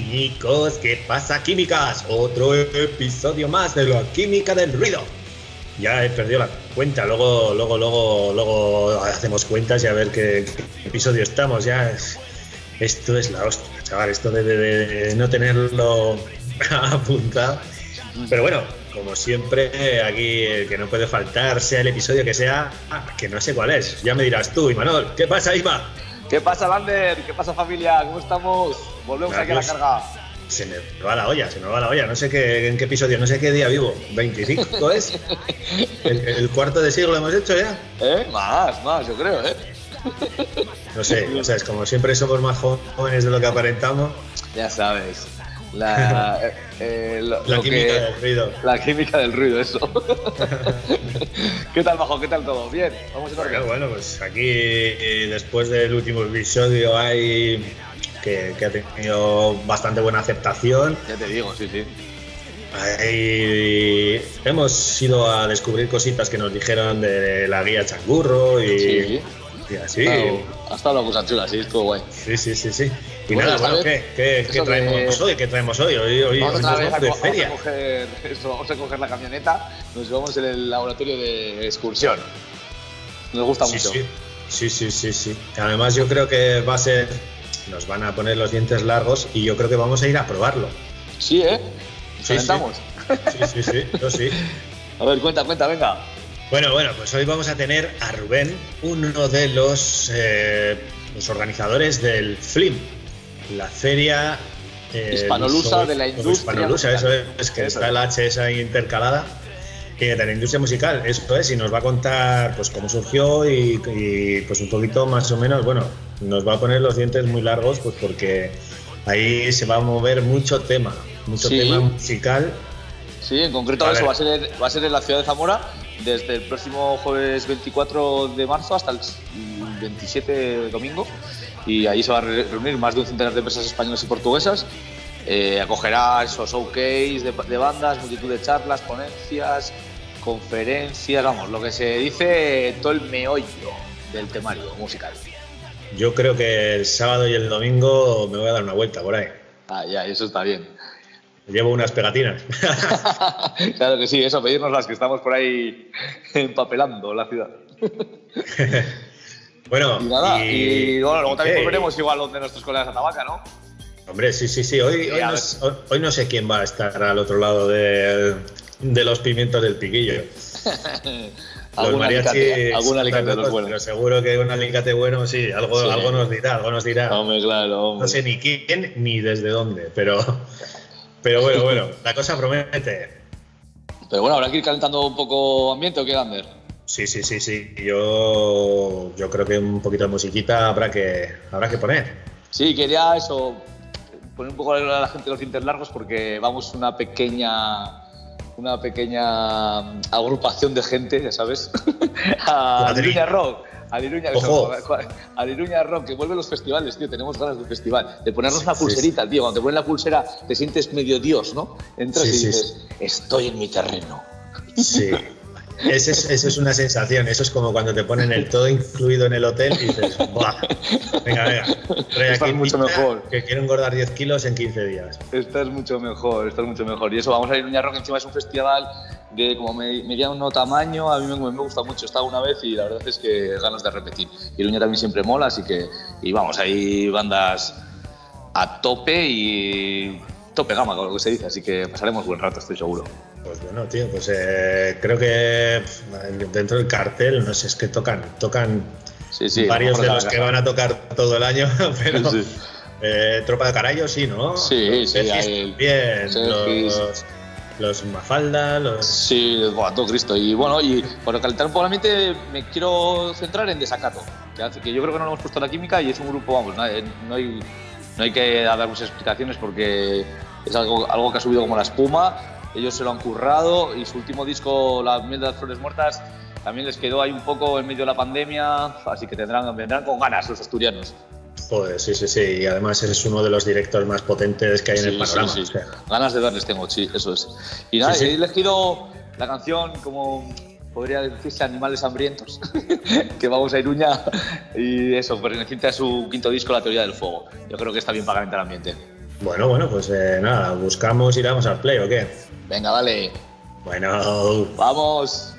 [0.00, 0.74] químicos?
[0.74, 2.04] ¿Qué pasa, químicas?
[2.08, 5.02] Otro episodio más de la química del ruido.
[5.78, 10.46] Ya he perdido la cuenta, luego, luego, luego, luego hacemos cuentas y a ver qué,
[10.84, 11.64] episodio estamos.
[11.64, 12.18] Ya es-
[12.80, 14.56] esto es la hostia, chaval, esto de, de-
[15.08, 16.18] de no tenerlo
[16.70, 17.60] apuntado.
[18.30, 18.62] Pero bueno,
[18.94, 22.70] como siempre, aquí el que no puede faltar, sea el episodio que sea,
[23.18, 24.02] que no sé cuál es.
[24.02, 25.14] Ya me dirás tú, Imanol.
[25.16, 25.90] ¿Qué pasa, Ima?
[26.32, 27.18] ¿Qué pasa, Lander?
[27.26, 28.00] ¿Qué pasa, familia?
[28.04, 28.78] ¿Cómo estamos?
[29.06, 30.02] Volvemos aquí a la carga.
[30.48, 32.06] Se me va la olla, se me va la olla.
[32.06, 33.94] No sé qué, en qué episodio, no sé qué día vivo.
[34.14, 35.18] ¿25 es?
[36.04, 37.78] ¿El, el cuarto de siglo hemos hecho ya?
[38.00, 38.26] ¿Eh?
[38.32, 39.54] Más, más, yo creo, ¿eh?
[40.96, 44.10] No sé, o sea, es como siempre somos más jóvenes de lo que aparentamos.
[44.56, 45.26] Ya sabes.
[45.74, 46.40] La,
[46.80, 48.52] eh, lo- La lo química que- del ruido.
[48.62, 49.78] La química del ruido, eso.
[51.74, 52.20] ¿Qué tal, Bajo?
[52.20, 52.68] ¿Qué tal todo?
[52.70, 53.62] Bien, vamos a Bueno, ver.
[53.62, 57.64] bueno, pues aquí eh, después del último episodio hay
[58.22, 60.96] que, que ha tenido bastante buena aceptación.
[61.08, 61.84] Ya te digo, sí, sí.
[62.98, 69.20] Ahí hemos ido a descubrir cositas que nos dijeron de la guía Changurro y, Sí.
[69.70, 70.06] y así.
[70.06, 72.02] Ha estado una cosa chula, sí, estuvo guay.
[72.10, 72.90] Sí, sí, sí, sí.
[73.28, 73.84] Y Bueno, nada, bueno.
[73.84, 75.36] ¿qué, qué, traemos hoy?
[75.36, 75.94] ¿Qué traemos hoy?
[75.94, 80.08] Hoy, hoy, Vamos otra vez a, de coger, eso, vamos a coger la camioneta, nos
[80.08, 82.18] llevamos en el laboratorio de excursión.
[83.32, 83.90] Nos gusta Sí, mucho.
[83.92, 84.04] sí,
[84.48, 85.36] sí, sí, sí, sí.
[85.56, 87.08] Además yo creo que va a ser,
[87.70, 90.26] nos van a poner los dientes largos y yo creo que vamos a ir a
[90.26, 90.68] probarlo.
[91.18, 91.60] Sí, ¿eh?
[92.22, 92.76] Sí, Calentamos.
[93.32, 94.30] Sí, sí, sí, yo sí.
[95.00, 95.96] A ver, cuenta, cuenta, venga.
[96.50, 100.78] Bueno, bueno, pues hoy vamos a tener a Rubén, uno de los, eh,
[101.14, 102.74] los organizadores del FLIM,
[103.56, 104.38] la feria
[104.92, 107.92] eh, Hispanolusa de la industria Hispanolusa, eso es, que Eso está es.
[107.92, 109.24] la H esa intercalada.
[109.98, 113.48] Y de la industria musical, eso es, y nos va a contar pues cómo surgió
[113.48, 115.84] y, y, pues un poquito más o menos, bueno,
[116.20, 118.50] nos va a poner los dientes muy largos pues porque
[119.06, 120.92] ahí se va a mover mucho tema,
[121.28, 121.56] mucho Sí.
[121.60, 122.52] tema musical.
[123.20, 124.08] Sí, en concreto A eso ver.
[124.08, 125.60] va a, ser, va a ser en la ciudad de Zamora
[126.04, 128.98] desde el próximo jueves 24 de marzo hasta el
[129.80, 131.06] 27 domingo
[131.66, 134.06] y ahí se va a re- reunir más de un centenar de empresas españolas y
[134.06, 134.66] portuguesas.
[135.26, 139.72] Eh, acogerá esos showcase de, de bandas, multitud de charlas, ponencias,
[140.24, 143.44] conferencias, vamos, lo que se dice todo el meollo
[144.12, 145.12] del temario musical.
[145.96, 149.14] Yo creo que el sábado y el domingo me voy a dar una vuelta por
[149.14, 149.26] ahí.
[149.68, 150.66] Ah, ya, eso está bien.
[151.48, 152.42] Llevo unas pegatinas.
[153.76, 155.90] claro que sí, eso, pedirnos las que estamos por ahí
[156.34, 157.50] empapelando la ciudad.
[159.68, 161.62] bueno, Y nada, y, bueno, luego también ¿qué?
[161.62, 163.40] volveremos igual donde nuestros colegas a Tabaca, ¿no?
[164.08, 164.80] Hombre, sí, sí, sí.
[164.80, 168.34] Hoy, hoy, no, hoy- sé quién va a estar al otro lado de,
[168.80, 170.22] de los pimientos del piquillo.
[171.74, 173.70] Los algún alicate, algún alicate de los buenos.
[173.70, 175.88] Pero seguro que un alicate bueno, sí, algo, Sí.
[175.88, 177.18] algo nos dirá, algo nos dirá.
[177.18, 178.02] Hombre, claro, hombre.
[178.04, 180.18] No sé ni quién ni desde dónde, pero,
[181.22, 183.22] pero bueno, bueno, la cosa promete.
[184.10, 186.44] Pero bueno, habrá que ir calentando un poco ambiente o qué, Lander.
[186.92, 187.74] Sí, sí, sí, sí.
[187.82, 192.18] Yo, yo creo que un poquito de musiquita habrá que, habrá que poner.
[192.50, 193.54] Sí, quería eso,
[194.36, 198.02] poner un poco a la gente los dientes largos porque vamos una pequeña
[198.58, 201.70] una pequeña mm, agrupación de gente, ya sabes,
[202.46, 203.08] a Cuadrilla.
[203.22, 203.58] Iruña Rock.
[203.92, 204.70] A Iruña, Ojo.
[204.72, 208.20] a Rock, que vuelven los festivales, tío, tenemos ganas de un festival.
[208.24, 211.20] De ponernos Sí, una sí, pulserita, tío, cuando te ponen la pulsera te sientes medio
[211.20, 211.76] dios, ¿no?
[211.98, 214.22] Entras Sí, y dices, estoy en mi terreno.
[214.76, 215.10] Sí.
[215.78, 217.28] Es- eso es una sensación.
[217.28, 220.54] Eso es como cuando te ponen el todo incluido en el hotel y dices, ¡buah!
[221.24, 221.64] Venga, venga.
[222.14, 223.22] trae Estás aquí mucho mejor.
[223.30, 225.18] Que quiero engordar 10 kilos en 15 días.
[225.32, 227.12] Estás mucho mejor, estás mucho mejor.
[227.14, 228.86] Y eso, vamos a ir a Rock, encima es un festival
[229.32, 232.58] de como me- mediano tamaño, a mí me, me gusta mucho, he estado una vez
[232.62, 234.28] y la verdad es que ganas de repetir.
[234.58, 235.86] Iruña también siempre mola, así que,
[236.20, 237.74] y vamos, hay bandas
[238.54, 240.20] a tope y
[240.54, 243.04] tope gama, como se dice, así que pasaremos buen rato, estoy seguro.
[243.52, 245.82] Pues bueno, tío, pues eh, creo que
[246.54, 248.82] dentro del cartel, no sé, es que tocan, tocan
[249.28, 249.66] Sí, sí.
[249.66, 251.68] varios de los que van a tocar todo el año,
[252.02, 252.46] pero Sí.
[253.02, 254.56] eh, Tropa de Carayos sí, ¿no?
[254.56, 257.24] Sí, Los sí, hay el- Bien, los,
[257.78, 259.04] los Mafalda, los...
[259.04, 260.34] Sí, buah, todo Cristo.
[260.34, 264.22] Y bueno, y por calentar un poco la mente, me quiero centrar en Desacato,
[264.56, 266.18] que, hace, que yo creo que no lo hemos puesto en la química y es
[266.20, 267.60] un grupo, vamos, no hay, no hay,
[268.16, 270.24] no hay que dar muchas explicaciones porque
[270.64, 272.36] es algo, algo que ha subido como la espuma,
[272.74, 276.22] ellos se lo han currado y su último disco, La miel de las flores muertas,
[276.64, 280.04] también les quedó ahí un poco en medio de la pandemia, así que tendrán, vendrán
[280.04, 281.14] con ganas los asturianos.
[281.68, 282.40] Joder, sí, sí, sí.
[282.40, 285.54] Y además es uno de los directos más potentes que hay en el panorama.
[286.08, 287.48] Ganas de verles tengo, sí, eso es.
[287.90, 289.08] Y nada, he elegido
[289.38, 290.54] la canción como
[290.92, 292.60] podría decirse Animales Hambrientos,
[293.40, 294.20] que vamos a Iruña
[294.76, 297.46] y eso, perteneciente a su quinto disco, La Teoría del Fuego.
[297.68, 299.11] Yo creo que está bien para calentar el ambiente.
[299.42, 302.26] Bueno, bueno, pues eh, nada, buscamos y damos al play, ¿o qué?
[302.68, 303.32] Venga, dale.
[303.84, 304.66] Bueno.
[304.76, 305.54] Vamos.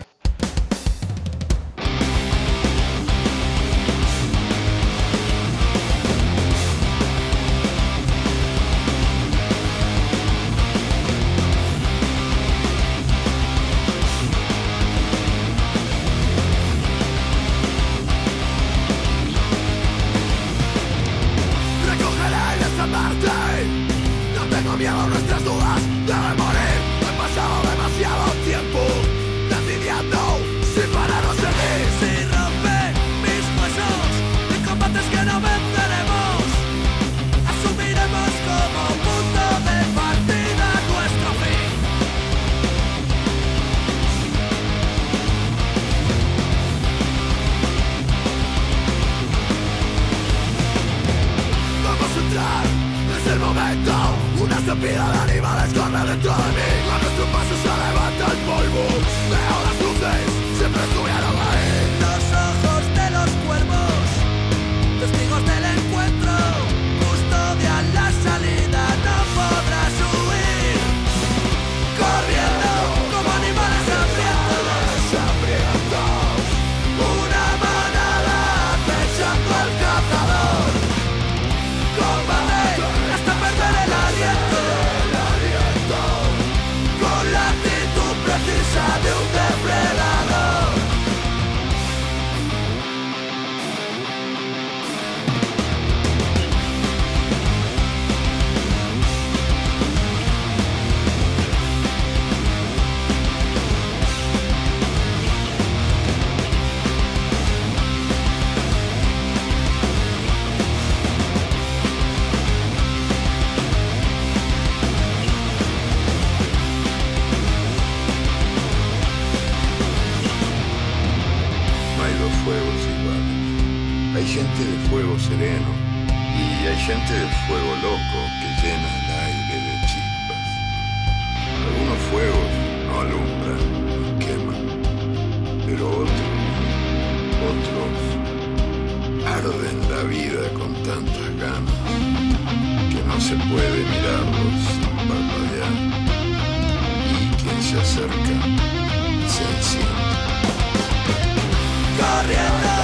[139.25, 141.79] arden la vida con tantas ganas
[142.89, 145.75] que no se puede mirarlos sin parpadear
[147.11, 148.35] y quien se acerca
[149.27, 150.03] se enciende.
[151.97, 152.82] Corriendo.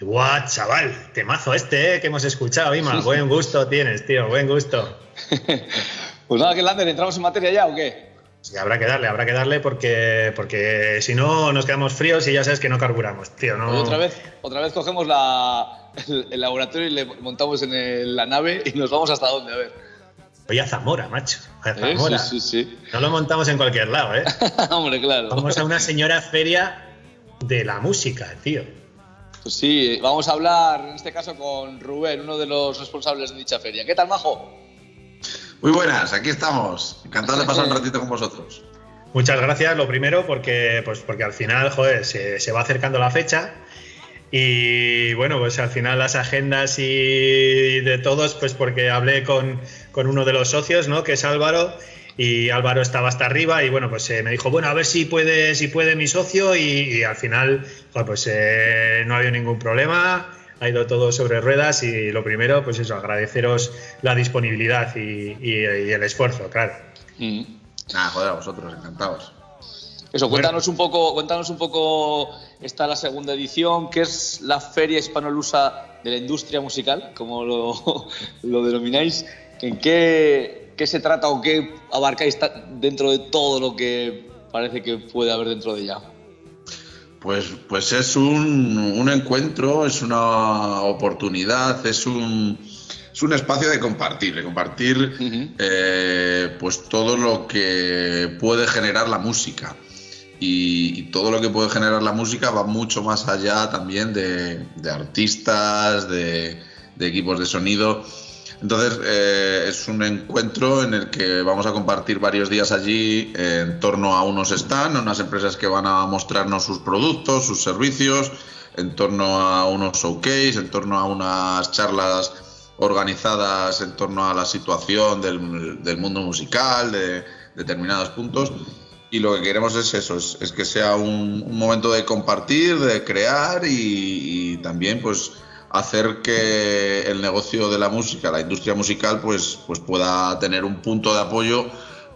[0.00, 3.00] Guau, chaval, temazo este eh, que hemos escuchado, Ima.
[3.04, 4.98] Buen gusto tienes, tío, buen gusto.
[6.28, 8.10] pues nada, que Lander, ¿entramos en materia ya o qué?
[8.40, 12.32] Sí, habrá que darle, habrá que darle porque, porque si no nos quedamos fríos y
[12.32, 13.58] ya sabes que no carburamos, tío.
[13.58, 13.68] No...
[13.78, 15.06] otra, vez, otra vez cogemos
[16.08, 19.72] el, laboratorio y le montamos en la nave y nos vamos hasta dónde, a ver.
[20.48, 21.40] Oye, a Zamora, macho.
[21.62, 22.18] A Zamora.
[22.18, 22.78] Sí, sí, sí.
[22.94, 24.24] No lo montamos en cualquier lado, ¿eh?
[24.70, 25.28] Hombre, claro.
[25.28, 26.89] Vamos a una señora feria
[27.44, 28.62] de la música, tío.
[29.42, 33.36] Pues sí, vamos a hablar en este caso con Rubén, uno de los responsables de
[33.36, 33.86] dicha feria.
[33.86, 34.58] ¿Qué tal, Majo?
[35.62, 37.00] Muy buenas, aquí estamos.
[37.04, 38.62] Encantado de pasar un ratito con vosotros.
[39.12, 43.54] Muchas gracias, lo primero, porque, pues porque al final, joder, se, va acercando la fecha.
[44.30, 50.06] Y bueno, pues al final las agendas y de todos, pues porque hablé con, con
[50.06, 51.02] uno de los socios, ¿no?
[51.02, 51.76] Que es Álvaro,
[52.20, 55.06] y Álvaro estaba hasta arriba y bueno, pues eh, me dijo, bueno, a ver si
[55.06, 57.66] puede, si puede mi socio y, al final,
[58.04, 62.62] pues eh, no ha habido ningún problema, ha ido todo sobre ruedas y lo primero,
[62.62, 63.72] pues eso, agradeceros
[64.02, 66.74] la disponibilidad y, el esfuerzo, claro.
[67.16, 67.40] Mm.
[67.94, 69.32] Nada, joder, a vosotros, encantados.
[70.12, 74.98] Eso, cuéntanos un poco, cuéntanos un poco, está la segunda edición, ¿qué es la Feria
[74.98, 78.08] Hispanolusa de la Industria Musical, como lo,
[78.42, 79.24] lo denomináis?
[79.62, 82.38] ¿En qué, qué, se trata o qué abarcáis
[82.80, 85.98] dentro de todo lo que parece que puede haber dentro de ella?
[87.20, 92.58] Pues, pues es un, un encuentro, es una oportunidad, es un,
[93.12, 95.16] es un espacio de compartir, de compartir
[95.58, 99.76] eh, pues todo lo que puede generar la música.
[100.42, 106.08] Y, todo lo que puede generar la música va mucho más allá también de, artistas,
[106.08, 106.58] de,
[106.98, 108.02] equipos de sonido.
[108.62, 113.80] Entonces eh, es un encuentro en el que vamos a compartir varios días allí en
[113.80, 118.30] torno a unos stands, unas empresas que van a mostrarnos sus productos, sus servicios,
[118.76, 122.32] en torno a unos showcase, en torno a unas charlas
[122.80, 125.38] organizadas en torno a la situación del,
[125.98, 127.24] mundo musical, de
[127.54, 128.52] determinados puntos.
[129.10, 133.62] Y lo que queremos es eso, es, que sea un, momento de compartir, de crear
[133.64, 135.32] y, también pues
[135.70, 140.82] hacer que el negocio de la música, la industria musical, pues, pues pueda tener un
[140.82, 141.66] punto de apoyo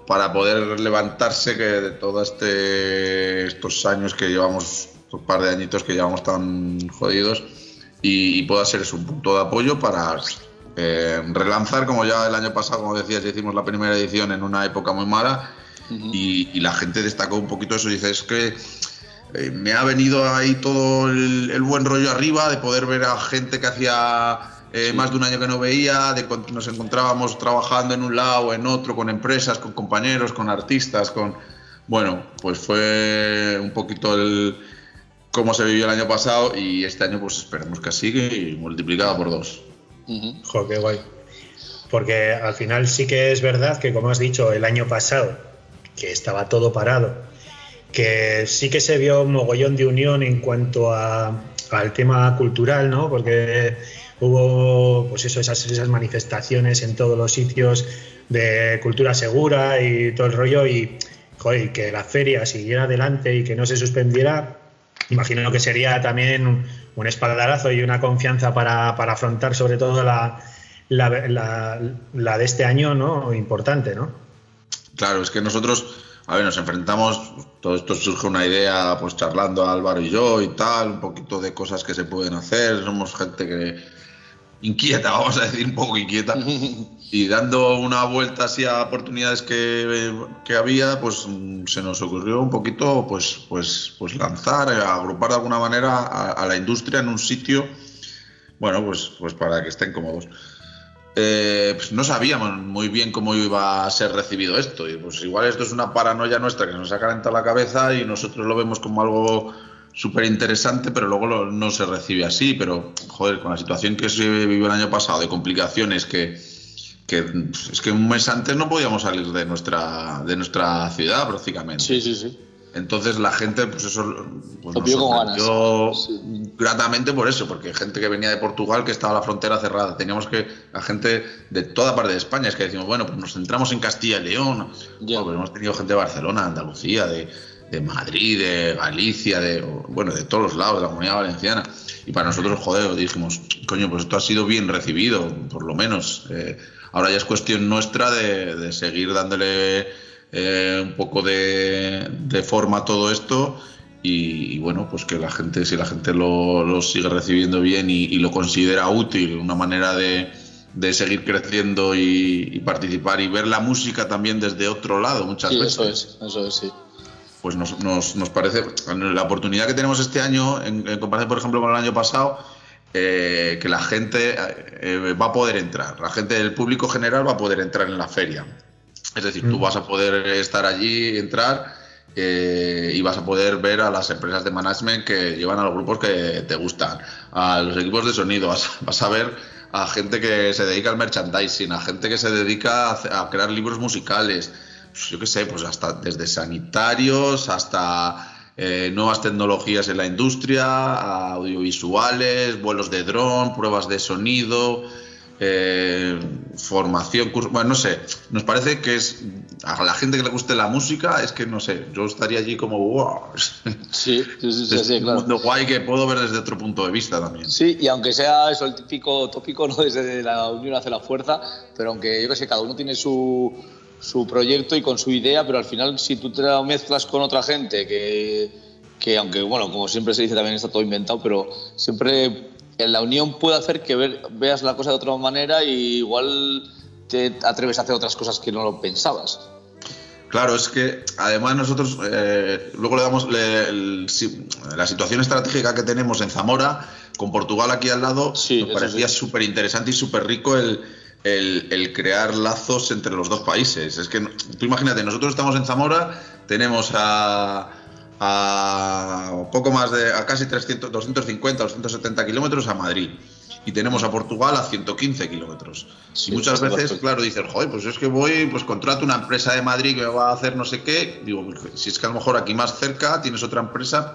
[0.07, 5.83] para poder levantarse que de todos este, estos años que llevamos, un par de añitos
[5.85, 7.43] que llevamos tan jodidos,
[8.03, 10.21] y, y pueda ser un punto de apoyo para
[10.77, 14.65] eh, relanzar, como ya el año pasado, como decías, hicimos la primera edición en una
[14.65, 15.53] época muy mala
[15.91, 17.89] y, la gente destacó un poquito eso.
[17.89, 18.55] Dice, es que
[19.35, 23.59] eh, me ha venido ahí todo el, buen rollo arriba de poder ver a gente
[23.59, 24.38] que hacía
[24.73, 28.55] eh, más de un año que no veía, de nos encontrábamos trabajando en un lado,
[28.55, 31.35] en otro, con empresas, con compañeros, con artistas, con...
[31.88, 34.57] Bueno, pues fue un poquito el
[35.33, 39.17] cómo se vivió el año pasado y este año pues esperemos que siga y multiplicada
[39.17, 39.62] por dos.
[40.45, 41.00] Jo, qué guay.
[41.91, 45.37] Porque al final sí que es verdad que, como has dicho, el año pasado,
[45.97, 47.14] que estaba todo parado,
[47.95, 52.91] que sí que se vio un mogollón de unión en cuanto a, al tema cultural,
[52.91, 53.09] ¿no?
[53.09, 53.77] Porque
[54.21, 57.87] hubo, pues eso, esas, esas manifestaciones en todos los sitios
[58.29, 60.99] de cultura segura y todo el rollo y,
[61.39, 64.59] joder, que la feria siguiera adelante y que no se suspendiera,
[65.11, 66.65] imagino que sería también
[66.97, 70.43] un espaldarazo y una confianza para, afrontar sobre todo la,
[70.89, 73.33] la, de este año ¿no?
[73.33, 74.25] importante, ¿no?
[74.97, 75.94] Claro, es que nosotros,
[76.26, 80.49] a ver, nos enfrentamos, todo esto surge una idea, pues charlando Álvaro y yo y
[80.49, 83.85] tal, un poquito de cosas que se pueden hacer, somos gente que
[84.62, 86.35] inquieta, vamos a decir, un poco inquieta,
[87.11, 91.26] y dando una vuelta así a oportunidades que, había, pues
[91.66, 96.57] se nos ocurrió un poquito pues, pues, pues lanzar, agrupar de alguna manera a, la
[96.57, 97.69] industria en un sitio,
[98.59, 100.26] bueno, pues, pues para que estén cómodos.
[101.16, 105.47] Eh, pues no sabíamos muy bien cómo iba a ser recibido esto, y pues igual
[105.47, 108.80] esto es una paranoia nuestra que nos ha calentado la cabeza y nosotros lo vemos
[108.80, 109.54] como algo
[109.92, 112.54] súper interesante, pero luego no se recibe así.
[112.54, 117.80] Pero, joder, con la situación que se vivió el año pasado, de complicaciones que, es
[117.83, 121.85] que un mes antes no podíamos salir de nuestra, de nuestra ciudad prácticamente.
[121.85, 122.37] Sí, sí, sí.
[122.75, 124.26] Entonces la gente, pues eso,
[124.62, 126.11] pues nos
[126.57, 129.97] gratamente por eso, porque gente que venía de Portugal que estaba la frontera cerrada.
[129.97, 133.33] Teníamos que, la gente de toda parte de España, es que decimos, bueno, pues nos
[133.33, 134.69] centramos en Castilla y León.
[134.99, 137.28] Pues hemos tenido gente de Barcelona, Andalucía, de,
[137.71, 141.62] de Madrid, de Galicia, de bueno, de todos los lados, de la comunidad valenciana.
[142.07, 146.26] Y para nosotros, joder, dijimos, coño, pues esto ha sido bien recibido, por lo menos.
[146.31, 146.59] Eh,
[146.93, 149.88] ahora ya es cuestión nuestra de, seguir dándole
[150.35, 153.59] eh, un poco de, forma todo esto.
[154.03, 158.31] Y, bueno, pues que la gente, si la gente lo, sigue recibiendo bien y, lo
[158.31, 160.31] considera útil, una manera de,
[160.93, 165.73] seguir creciendo y, participar y ver la música también desde otro lado muchas veces.
[165.73, 166.71] Eso es, eso es, sí
[167.45, 168.64] pues nos, nos, parece
[168.97, 172.38] la oportunidad que tenemos este año, en, comparación, por ejemplo, con el año pasado,
[172.95, 174.35] eh, que la gente
[174.81, 177.99] eh, va a poder entrar, la gente del público general va a poder entrar en
[177.99, 178.47] la feria.
[179.14, 179.61] Es decir, tú mm.
[179.61, 181.75] vas a poder estar allí, entrar
[182.16, 185.75] eh, y vas a poder ver a las empresas de management que llevan a los
[185.75, 186.99] grupos que te gustan,
[187.33, 189.35] a los equipos de sonido, vas, vas a ver
[189.73, 193.80] a gente que se dedica al merchandising, a gente que se dedica a crear libros
[193.80, 194.52] musicales,
[194.92, 201.33] pues, yo qué sé, pues hasta desde sanitarios hasta eh, nuevas tecnologías en la industria,
[201.33, 204.85] audiovisuales, vuelos de dron, pruebas de sonido,
[205.41, 206.19] eh,
[206.57, 207.99] formación, bueno, no sé,
[208.31, 209.23] nos parece que es
[209.64, 212.57] a la gente que le guste la música, es que no sé, yo estaría allí
[212.57, 213.21] como wow.
[213.91, 215.21] Sí, sí, sí, sí, claro.
[215.21, 217.50] Un mundo guay que puedo ver desde otro punto de vista también.
[217.50, 221.41] Sí, y aunque sea eso el típico tópico, no desde la unión hace la fuerza,
[221.76, 223.53] pero aunque yo que sé, cada uno tiene su
[224.05, 227.23] su proyecto y con su idea, pero al final si tú te la mezclas con
[227.23, 228.50] otra gente que,
[228.99, 233.38] que aunque bueno, como siempre se dice también está todo inventado, pero siempre la unión
[233.38, 233.97] puede hacer que
[234.31, 236.62] veas la cosa de otra manera y igual
[237.09, 239.40] te atreves a hacer otras cosas que no lo pensabas.
[240.28, 246.31] Claro, es que además nosotros eh, luego le damos la situación estratégica que tenemos en
[246.31, 250.81] Zamora, con Portugal aquí al lado, sí, me parecía súper interesante y súper rico el,
[251.23, 253.97] el, crear lazos entre los dos países.
[253.97, 257.71] Es que tú imagínate, nosotros estamos en Zamora, tenemos a,
[258.26, 263.11] a poco más de, a casi 300, 250, 270 kilómetros a Madrid
[263.66, 265.87] y tenemos a Portugal a 115 kilómetros.
[266.26, 269.62] y muchas veces, claro, dicen, joder, pues es que voy, pues contrato una empresa de
[269.62, 271.23] Madrid que me va a hacer no sé qué.
[271.25, 274.14] Digo, si es que a lo mejor aquí más cerca tienes otra empresa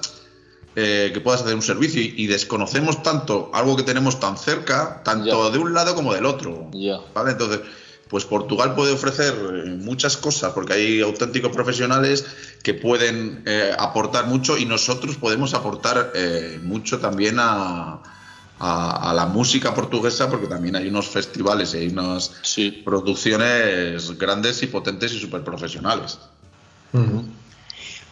[0.75, 5.49] eh, que puedas hacer un servicio y, desconocemos tanto algo que tenemos tan cerca, tanto
[5.49, 6.69] de un lado como del otro.
[7.13, 7.31] ¿Vale?
[7.31, 7.61] Entonces,
[8.09, 12.25] pues Portugal puede ofrecer eh, muchas cosas porque hay auténticos profesionales
[12.63, 16.11] que pueden eh, aportar mucho y nosotros podemos aportar
[16.63, 18.01] mucho también a
[18.59, 22.31] a, la música portuguesa porque también hay unos festivales y hay unas
[22.83, 26.19] producciones grandes y potentes y súper profesionales.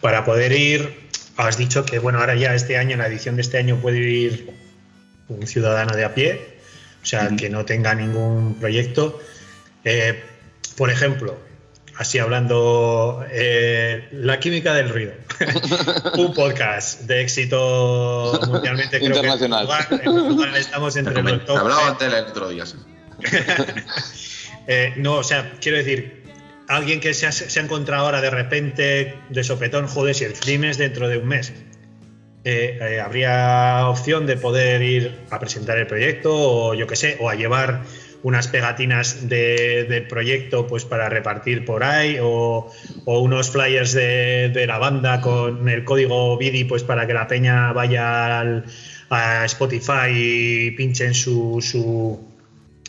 [0.00, 3.42] Para poder ir, has dicho que bueno, ahora ya este año, en la edición de
[3.42, 4.50] este año puede ir
[5.28, 6.58] un ciudadano de a pie,
[7.02, 9.20] o sea, que no tenga ningún proyecto.
[9.84, 10.22] Eh,
[10.76, 11.38] por ejemplo,
[11.96, 15.12] así hablando, eh, La Química del Ruido,
[16.16, 19.68] un podcast de éxito mundialmente creo internacional.
[19.88, 21.58] Que estamos entre los top.
[21.58, 22.64] Hablaba antes el otro día.
[24.66, 26.22] eh, no, o sea, quiero decir,
[26.68, 30.36] alguien que se ha, se ha, encontrado ahora de repente de sopetón, joder, si el
[30.36, 31.52] film es dentro de un mes.
[32.44, 37.16] Eh, eh, habría opción de poder ir a presentar el proyecto o yo qué sé,
[37.20, 37.82] o a llevar
[38.22, 42.70] unas pegatinas de, proyecto pues para repartir por ahí o,
[43.04, 48.40] unos flyers de, la banda con el código BIDI pues para que la peña vaya
[49.10, 52.18] a Spotify y pinchen su, su,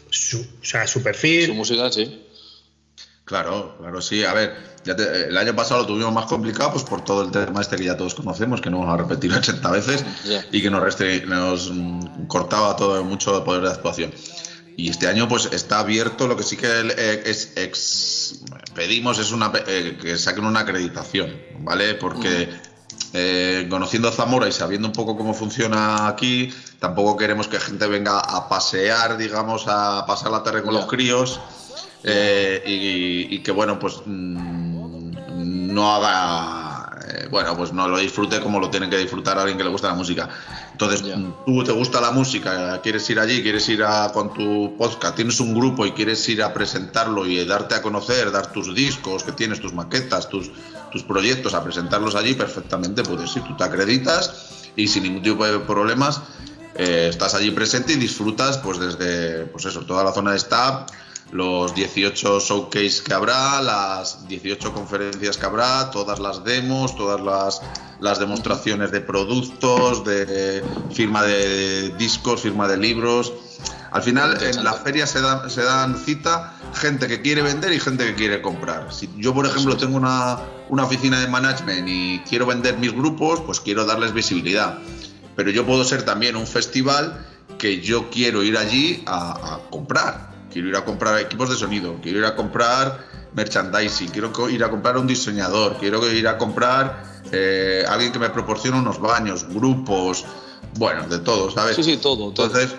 [0.09, 1.47] su, o sea, su perfil.
[1.47, 2.25] Su música, sí.
[3.29, 4.23] Claro, claro, sí.
[4.23, 7.75] A ver, el año pasado lo tuvimos más complicado pues por todo el tema este
[7.75, 10.03] que ya todos conocemos, que no vamos a repetir 80 veces
[10.51, 11.71] y que nos, nos
[12.27, 14.11] cortaba todo mucho poder de actuación.
[14.79, 18.41] Y este año pues está abierto, lo que sí que eh, es,
[18.73, 21.95] pedimos es una, eh, que saquen una acreditación, ¿vale?
[21.95, 22.47] Porque
[23.11, 28.19] eh, conociendo Zamora y sabiendo un poco cómo funciona aquí, tampoco queremos que gente venga
[28.19, 31.41] a pasear, digamos, a pasar la tarde con los críos
[32.05, 38.89] y, que, bueno, pues mm, no haga, bueno, pues no lo disfrute como lo tiene
[38.89, 40.29] que disfrutar alguien que le gusta la música.
[40.79, 41.03] Entonces,
[41.45, 45.41] tú te gusta la música, quieres ir allí, quieres ir a, con tu podcast, tienes
[45.41, 49.33] un grupo y quieres ir a presentarlo y darte a conocer, dar tus discos que
[49.33, 50.49] tienes, tus maquetas, tus,
[50.89, 53.43] tus proyectos, a presentarlos allí, perfectamente puedes ir.
[53.43, 56.21] Tú te acreditas y sin ningún tipo de problemas
[56.75, 60.89] eh, estás allí presente y disfrutas, pues desde, pues eso, toda la zona de staff
[61.31, 67.61] los 18 showcase que habrá, las 18 conferencias que habrá, todas las demos, todas las,
[67.99, 73.33] las demostraciones de productos, de firma de discos, firma de libros.
[73.91, 78.05] Al final en la feria se, se dan cita gente que quiere vender y gente
[78.05, 78.91] que quiere comprar.
[78.93, 80.39] Si yo, por ejemplo, tengo una,
[80.69, 84.77] una oficina de management y quiero vender mis grupos, pues quiero darles visibilidad.
[85.35, 87.25] Pero yo puedo ser también un festival
[87.57, 91.97] que yo quiero ir allí a, a comprar quiero ir a comprar equipos de sonido,
[92.01, 97.03] quiero ir a comprar merchandising, quiero ir a comprar un diseñador, quiero ir a comprar
[97.31, 100.25] eh, alguien que me proporcione unos baños, grupos,
[100.77, 101.75] bueno, de todo, ¿sabes?
[101.75, 102.29] Sí, sí, todo.
[102.29, 102.75] Entonces,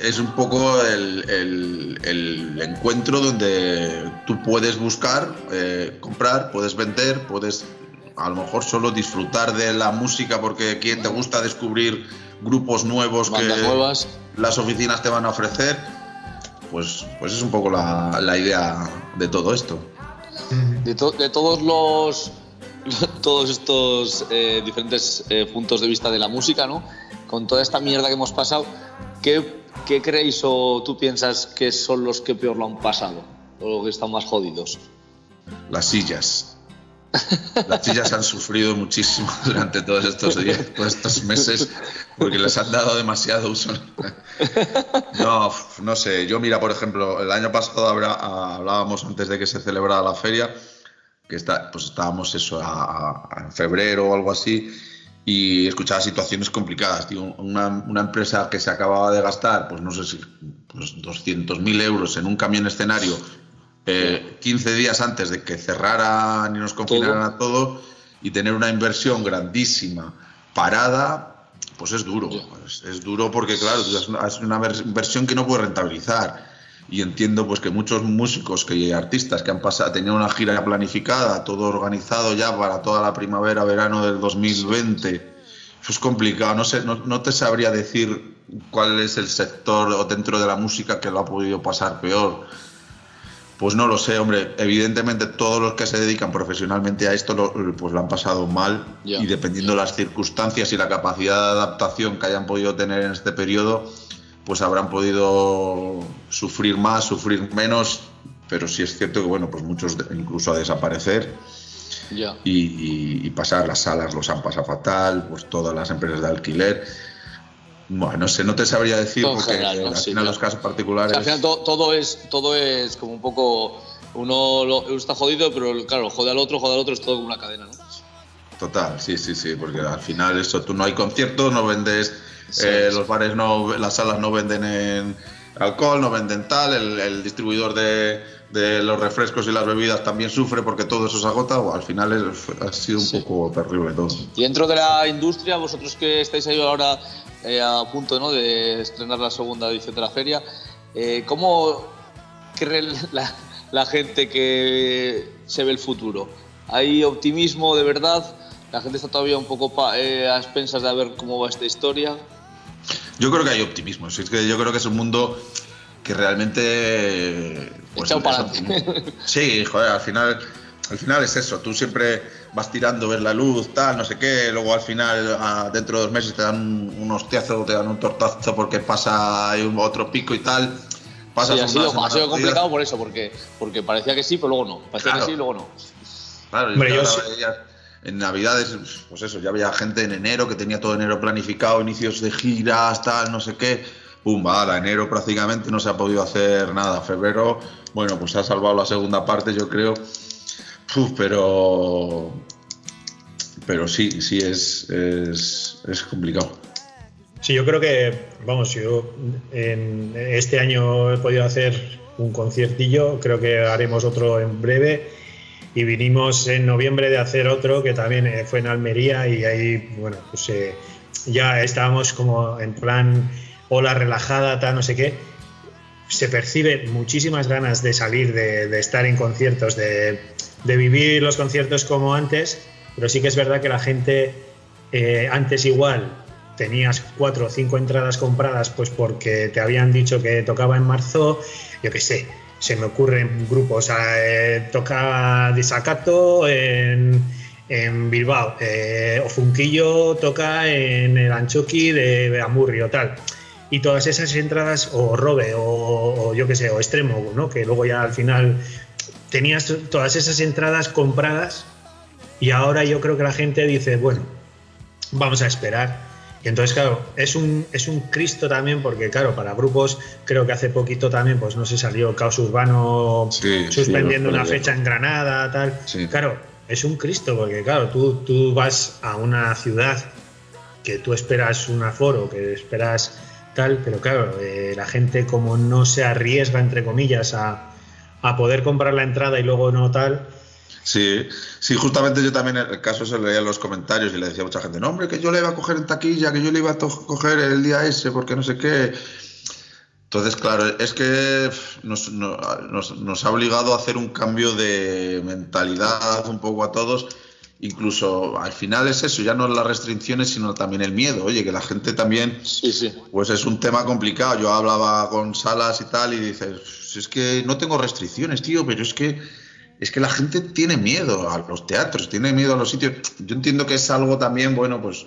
[0.00, 7.64] es un poco el, encuentro donde tú puedes buscar, eh, comprar, puedes vender, puedes
[8.16, 12.06] a lo mejor solo disfrutar de la música porque quien te gusta descubrir
[12.42, 14.06] grupos nuevos que nuevas.
[14.36, 15.78] las oficinas te van a ofrecer
[16.72, 19.78] pues, pues es un poco la, idea de todo esto.
[20.84, 22.32] De, todos los
[23.22, 26.82] todos estos eh, diferentes eh, puntos de vista de la música, ¿no?
[27.28, 28.64] Con toda esta mierda que hemos pasado,
[29.22, 33.22] ¿qué, ¿qué, creéis o tú piensas que son los que peor lo han pasado?
[33.60, 34.78] O los que están más jodidos?
[35.70, 36.51] Las sillas.
[37.68, 41.68] Las sillas han sufrido muchísimo durante todos estos días, todos estos meses,
[42.16, 43.72] porque les han dado demasiado uso.
[45.18, 46.26] No, no sé.
[46.26, 50.54] Yo, mira, por ejemplo, el año pasado hablábamos antes de que se celebrara la feria,
[51.28, 52.60] que está, pues estábamos eso
[53.36, 54.74] en febrero o algo así,
[55.24, 57.08] y escuchaba situaciones complicadas.
[57.10, 60.20] una, una, empresa que se acababa de gastar, pues no sé si,
[60.66, 63.16] pues 200.000 euros en un camión escenario
[63.84, 67.82] 15 días antes de que cerraran y nos confinaran a todo
[68.22, 70.14] y tener una inversión grandísima
[70.54, 72.30] parada, pues es duro.
[72.66, 76.52] Es, duro porque, claro, es una, inversión que no puede rentabilizar.
[76.88, 81.44] Y entiendo pues que muchos músicos que artistas que han pasado tenían una gira planificada
[81.44, 85.14] todo organizado ya para toda la primavera verano del 2020
[85.80, 88.36] eso es complicado no sé no, te sabría decir
[88.72, 92.46] cuál es el sector o dentro de la música que lo ha podido pasar peor
[93.62, 94.56] pues no lo sé, hombre.
[94.58, 98.84] Evidentemente todos los que se dedican profesionalmente a esto lo, pues lo han pasado mal
[99.04, 103.12] y dependiendo de las circunstancias y la capacidad de adaptación que hayan podido tener en
[103.12, 103.88] este periodo,
[104.44, 108.00] pues habrán podido sufrir más, sufrir menos,
[108.48, 111.32] pero sí es cierto que bueno, pues muchos incluso a desaparecer
[112.42, 116.84] y, pasar las salas los han pasado fatal, pues todas las empresas de alquiler.
[117.88, 121.16] Bueno, no sé, no te sabría decir porque al final los casos particulares.
[121.16, 123.82] al final todo, es todo es como un poco
[124.14, 127.38] uno, está jodido, pero claro, jode al otro, jode al otro, es todo como una
[127.38, 127.72] cadena, ¿no?
[128.58, 132.12] Total, sí, sí, sí, porque al final eso, tú no hay concierto, no vendes
[132.60, 135.16] eh, los bares no, las salas no venden en
[135.58, 140.84] alcohol, no venden tal, el, distribuidor de, los refrescos y las bebidas también sufre porque
[140.84, 144.08] todo eso se agota, o al final ha sido un poco terrible todo.
[144.36, 146.98] Y dentro de la industria, vosotros que estáis ahí ahora
[147.44, 148.30] eh, a punto ¿no?
[148.30, 150.42] de estrenar la segunda edición de la feria,
[150.94, 151.86] eh, ¿cómo
[152.56, 153.34] cree la,
[153.72, 156.28] la gente que se ve el futuro?
[156.68, 158.36] ¿Hay optimismo de verdad?
[158.70, 159.98] ¿La gente está todavía un poco a
[160.38, 162.16] expensas de ver cómo va esta historia?
[163.18, 164.08] Yo creo que hay optimismo.
[164.08, 165.38] Es que yo creo que es un mundo
[166.02, 167.72] que realmente.
[167.94, 168.10] Pues,
[169.26, 170.38] sí, joder, al final,
[170.90, 171.58] al final es eso.
[171.60, 172.22] Tú siempre
[172.54, 174.50] vas tirando, ver la luz, tal, no sé qué.
[174.52, 178.54] Luego al final, dentro de dos meses, te dan un hostiazo, te dan un tortazo
[178.54, 180.74] porque pasa hay un otro pico y tal.
[181.44, 184.78] sí, ha sido, complicado por eso, porque, porque parecía que sí, pero luego no.
[184.90, 185.68] Parecía que sí, luego no.
[186.50, 187.02] Claro, yo,
[188.04, 188.76] en Navidades,
[189.08, 193.00] pues eso, ya había gente en enero que tenía todo enero planificado, inicios de giras,
[193.02, 194.01] tal, no sé qué.
[194.24, 197.00] Pum, va, enero prácticamente no se ha podido hacer nada.
[197.00, 197.58] Febrero,
[197.94, 199.94] bueno, pues se ha salvado la segunda parte, yo creo.
[201.16, 202.32] pero.
[203.66, 206.50] Pero sí, sí es, es, es complicado.
[207.40, 208.12] Sí, yo creo que,
[208.46, 209.12] vamos, yo
[209.52, 215.10] en este año he podido hacer un conciertillo, creo que haremos otro en breve
[215.74, 219.94] y vinimos en noviembre de hacer otro que también eh, fue en Almería y ahí,
[219.98, 220.74] bueno, pues eh,
[221.26, 223.30] ya estábamos como en plan
[223.74, 225.14] ola relajada, tal, no sé qué.
[226.08, 230.20] Se percibe muchísimas ganas de salir, de, estar en conciertos, de,
[230.64, 232.60] vivir los conciertos como antes,
[232.94, 234.34] pero sí que es verdad que la gente
[234.92, 236.12] eh, antes igual
[236.58, 241.40] tenías cuatro o cinco entradas compradas pues porque te habían dicho que tocaba en marzo,
[241.82, 242.26] yo qué sé,
[242.58, 247.22] se me ocurren grupos, eh, toca Disacato en,
[247.70, 253.16] en Bilbao, eh, o Funquillo toca en el Anchoqui de Amurrio, tal.
[253.72, 257.48] Y todas esas entradas, o Robe, o, yo qué sé, o Extremo, ¿no?
[257.48, 258.58] que luego ya al final
[259.30, 261.64] tenías todas esas entradas compradas
[262.38, 264.20] y ahora yo creo que la gente dice, bueno,
[265.10, 266.12] vamos a esperar
[266.44, 270.52] y entonces, claro, es un, es un Cristo también, porque claro, para grupos, creo que
[270.52, 273.28] hace poquito también, pues no sé, salió Caos Urbano
[273.70, 275.78] suspendiendo una fecha en Granada, tal.
[276.10, 280.04] Claro, es un Cristo, porque claro, tú, tú vas a una ciudad
[280.82, 283.20] que tú esperas un aforo, que esperas
[283.54, 287.70] tal, pero claro, eh, la gente como no se arriesga, entre comillas, a,
[288.22, 290.26] a poder comprar la entrada y luego no tal,
[290.84, 291.28] Sí,
[291.60, 294.46] sí, justamente yo también el caso se leía en los comentarios y le decía a
[294.46, 296.58] mucha gente, no, hombre, que yo le iba a coger en taquilla, que yo le
[296.58, 298.92] iba a coger el día ese, porque no sé qué.
[300.04, 301.50] Entonces, claro, es que
[301.84, 307.06] nos, nos, ha obligado a hacer un cambio de mentalidad un poco a todos.
[307.64, 311.24] Incluso al final es eso, ya no las restricciones, sino también el miedo.
[311.24, 312.92] Oye, que la gente también, sí, sí.
[313.12, 314.40] pues es un tema complicado.
[314.40, 318.82] Yo hablaba con Salas y tal y dices, es que no tengo restricciones, tío, pero
[318.82, 319.22] es que
[319.78, 322.94] es que la gente tiene miedo a los teatros, tiene miedo a los sitios.
[323.20, 325.06] Yo entiendo que es algo también, bueno, pues,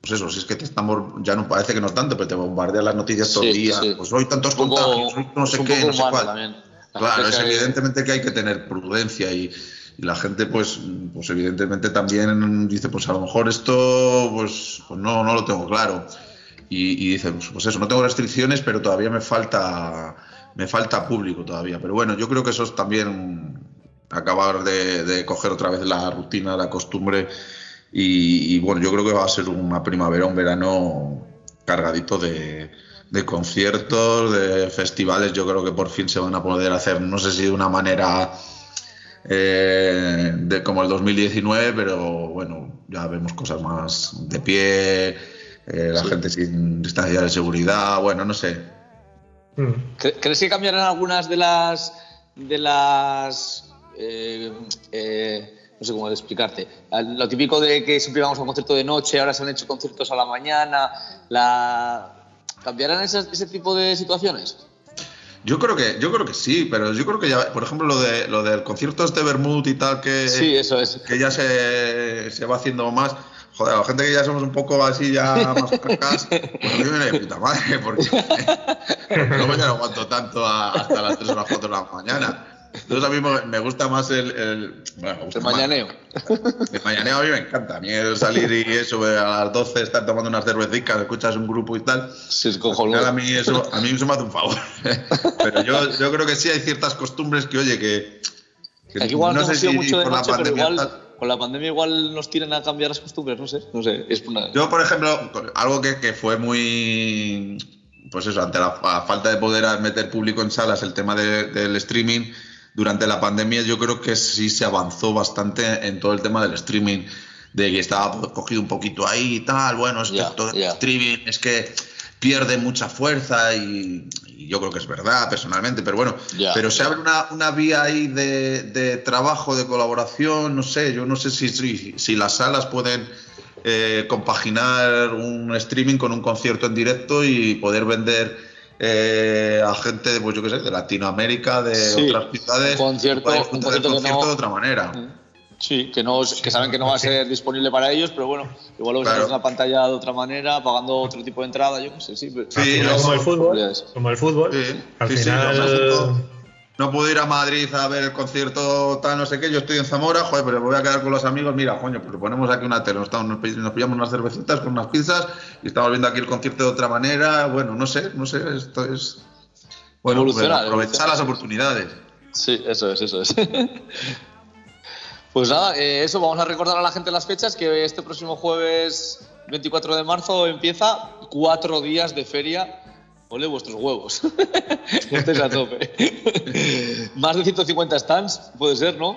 [0.00, 2.34] pues eso, si es que te estamos, ya no parece que no tanto, pero te
[2.34, 6.02] bombardean las noticias todo el día, pues hoy tantos contagios, no sé qué, no sé
[6.10, 6.64] cuál.
[6.92, 9.52] Claro, es evidentemente que hay que tener prudencia y,
[9.98, 10.80] la gente, pues,
[11.12, 15.66] pues evidentemente también dice, pues a lo mejor esto, pues, pues no, no lo tengo
[15.66, 16.06] claro.
[16.68, 20.16] Y, y pues, pues eso, no tengo restricciones, pero todavía me falta,
[20.54, 21.78] me falta público todavía.
[21.80, 23.58] Pero bueno, yo creo que eso es también
[24.10, 27.28] acabar de, coger otra vez la rutina, la costumbre.
[27.92, 31.26] Y, bueno, yo creo que va a ser una primavera, un verano
[31.66, 32.70] cargadito de,
[33.10, 37.18] de conciertos, de festivales, yo creo que por fin se van a poder hacer, no
[37.18, 38.32] sé si de una manera
[39.28, 45.16] eh, de como el 2019, pero bueno, ya vemos cosas más de pie, eh,
[45.66, 48.56] la gente sin distancia de seguridad, bueno, no sé.
[49.56, 49.96] Mm.
[50.20, 51.92] ¿Crees que cambiarán algunas de las
[52.34, 54.52] de las eh,
[55.78, 56.68] no sé cómo explicarte.
[56.90, 59.66] Lo típico de que siempre vamos a un concierto de noche, ahora se han hecho
[59.66, 60.92] conciertos a la mañana,
[61.28, 62.22] la
[62.62, 64.56] ¿Cambiarán ese, tipo de situaciones?
[65.44, 68.00] Yo creo que, yo creo que sí, pero yo creo que ya, por ejemplo, lo
[68.00, 71.00] de lo del concierto este Bermud y tal, que, sí, eso es.
[71.06, 73.16] que ya se, se va haciendo más.
[73.54, 77.04] Joder, la gente que ya somos un poco así ya más cacas, pues yo me
[77.04, 78.08] de puta madre, porque,
[79.10, 82.51] luego ya no aguanto tanto hasta las 3 o las 4 de la mañana.
[82.74, 84.30] Entonces a mí me gusta más el...
[84.30, 85.88] El, bueno, el mañaneo.
[86.72, 87.76] El mañaneo a mí me encanta.
[87.76, 91.46] A mí el salir y eso, a las 12 estar tomando unas cervecitas, escuchas un
[91.46, 92.10] grupo y tal.
[92.28, 93.06] Sí, es cojonudo.
[93.06, 94.56] A mí eso, a mí eso me hace un favor.
[95.42, 98.22] Pero yo, yo creo que sí hay ciertas costumbres que, oye, que...
[98.90, 101.00] que Aquí igual no sé si mucho de noche, pero igual...
[101.18, 104.06] con la pandemia igual nos tiran a cambiar las costumbres, no sé, no sé.
[104.08, 104.50] Es una...
[104.52, 107.58] Yo, por ejemplo, algo que, que, fue muy,
[108.10, 112.32] pues eso, ante la, falta de poder meter público en salas, el tema del streaming,
[112.74, 116.54] durante la pandemia yo creo que sí se avanzó bastante en todo el tema del
[116.54, 117.04] streaming,
[117.52, 121.18] de que estaba cogido un poquito ahí y tal, bueno, es que todo el streaming
[121.26, 121.74] es que
[122.18, 124.08] pierde mucha fuerza y,
[124.48, 126.16] yo creo que es verdad personalmente, pero bueno,
[126.52, 131.06] pero se abre una, una vía ahí de, de, trabajo, de colaboración, no sé, yo
[131.06, 133.08] no sé si, si, si las salas pueden
[133.64, 140.20] eh, compaginar un streaming con un concierto en directo y poder vender eh, a gente,
[140.20, 144.92] pues yo qué sé, de Latinoamérica, de otras ciudades, concierto, un concierto, de otra manera.
[144.92, 145.22] Mm.
[145.58, 148.48] Sí, que, no, que saben que no va a ser disponible para ellos, pero bueno,
[148.80, 151.92] igual lo ves en la pantalla de otra manera, pagando otro tipo de entrada, yo
[151.92, 152.30] no sé, sí.
[152.48, 154.50] sí como, el fútbol, como el fútbol,
[154.98, 156.24] al final
[156.82, 159.78] no puedo ir a Madrid a ver el concierto tal, no sé qué, yo estoy
[159.78, 162.50] en Zamora, joder, pero me voy a quedar con los amigos, mira, coño, pues ponemos
[162.50, 165.28] aquí una tele, nos, nos, pillamos unas cervecitas con unas pizzas
[165.62, 168.92] y estamos viendo aquí el concierto de otra manera, bueno, no sé, no sé, esto
[168.92, 169.18] es...
[170.02, 171.86] Bueno, pues aprovechar las oportunidades.
[172.32, 173.32] Sí, eso es, eso es.
[175.32, 178.34] pues nada, eh, eso, vamos a recordar a la gente las fechas, que este próximo
[178.34, 182.81] jueves 24 de marzo empieza cuatro días de feria
[183.32, 184.20] Ole vuestros huevos.
[185.10, 185.90] Estáis a tope.
[187.14, 189.16] Más de 150 stands, puede ser, ¿no?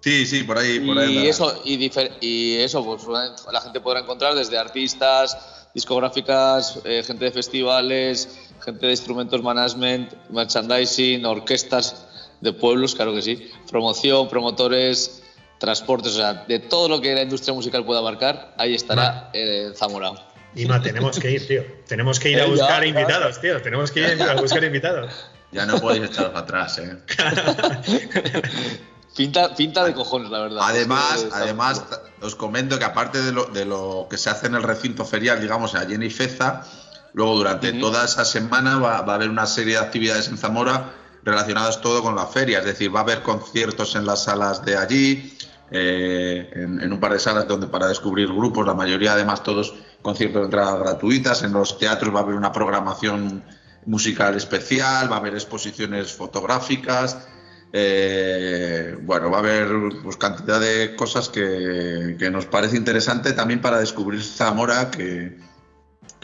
[0.00, 0.80] Sí, sí, por ahí.
[0.80, 3.06] Por y, eso, y, eso, pues
[3.52, 10.12] la gente podrá encontrar desde artistas, discográficas, eh, gente de festivales, gente de instrumentos management,
[10.30, 12.04] merchandising, orquestas
[12.40, 15.22] de pueblos, claro que sí, promoción, promotores,
[15.58, 19.70] transportes, o sea, de todo lo que la industria musical pueda abarcar, ahí estará eh,
[19.76, 20.34] Zamora.
[20.56, 21.62] Ima, tenemos que ir, tío.
[21.86, 23.60] Tenemos que ir a buscar invitados, tío.
[23.60, 25.12] Tenemos que ir a buscar invitados.
[25.52, 26.96] Ya no podéis echar para atrás, ¿eh?
[29.16, 30.60] pinta, pinta de cojones, la verdad.
[30.62, 31.84] Además, además
[32.22, 35.40] os comento que aparte de lo, de lo, que se hace en el recinto ferial,
[35.40, 36.64] digamos, allí en Ifeza,
[37.12, 41.82] luego durante toda esa semana va, a haber una serie de actividades en Zamora relacionadas
[41.82, 42.60] todo con la feria.
[42.60, 45.36] Es decir, va a haber conciertos en las salas de allí,
[45.70, 49.74] eh, en, en, un par de salas donde para descubrir grupos, la mayoría además todos
[50.06, 53.42] conciertos de entrada gratuitas, en los teatros va a haber una programación
[53.86, 57.26] musical especial, va a haber exposiciones fotográficas,
[57.72, 59.68] eh, bueno, va a haber
[60.04, 65.38] pues, cantidad de cosas que, nos parece interesante también para descubrir Zamora, que,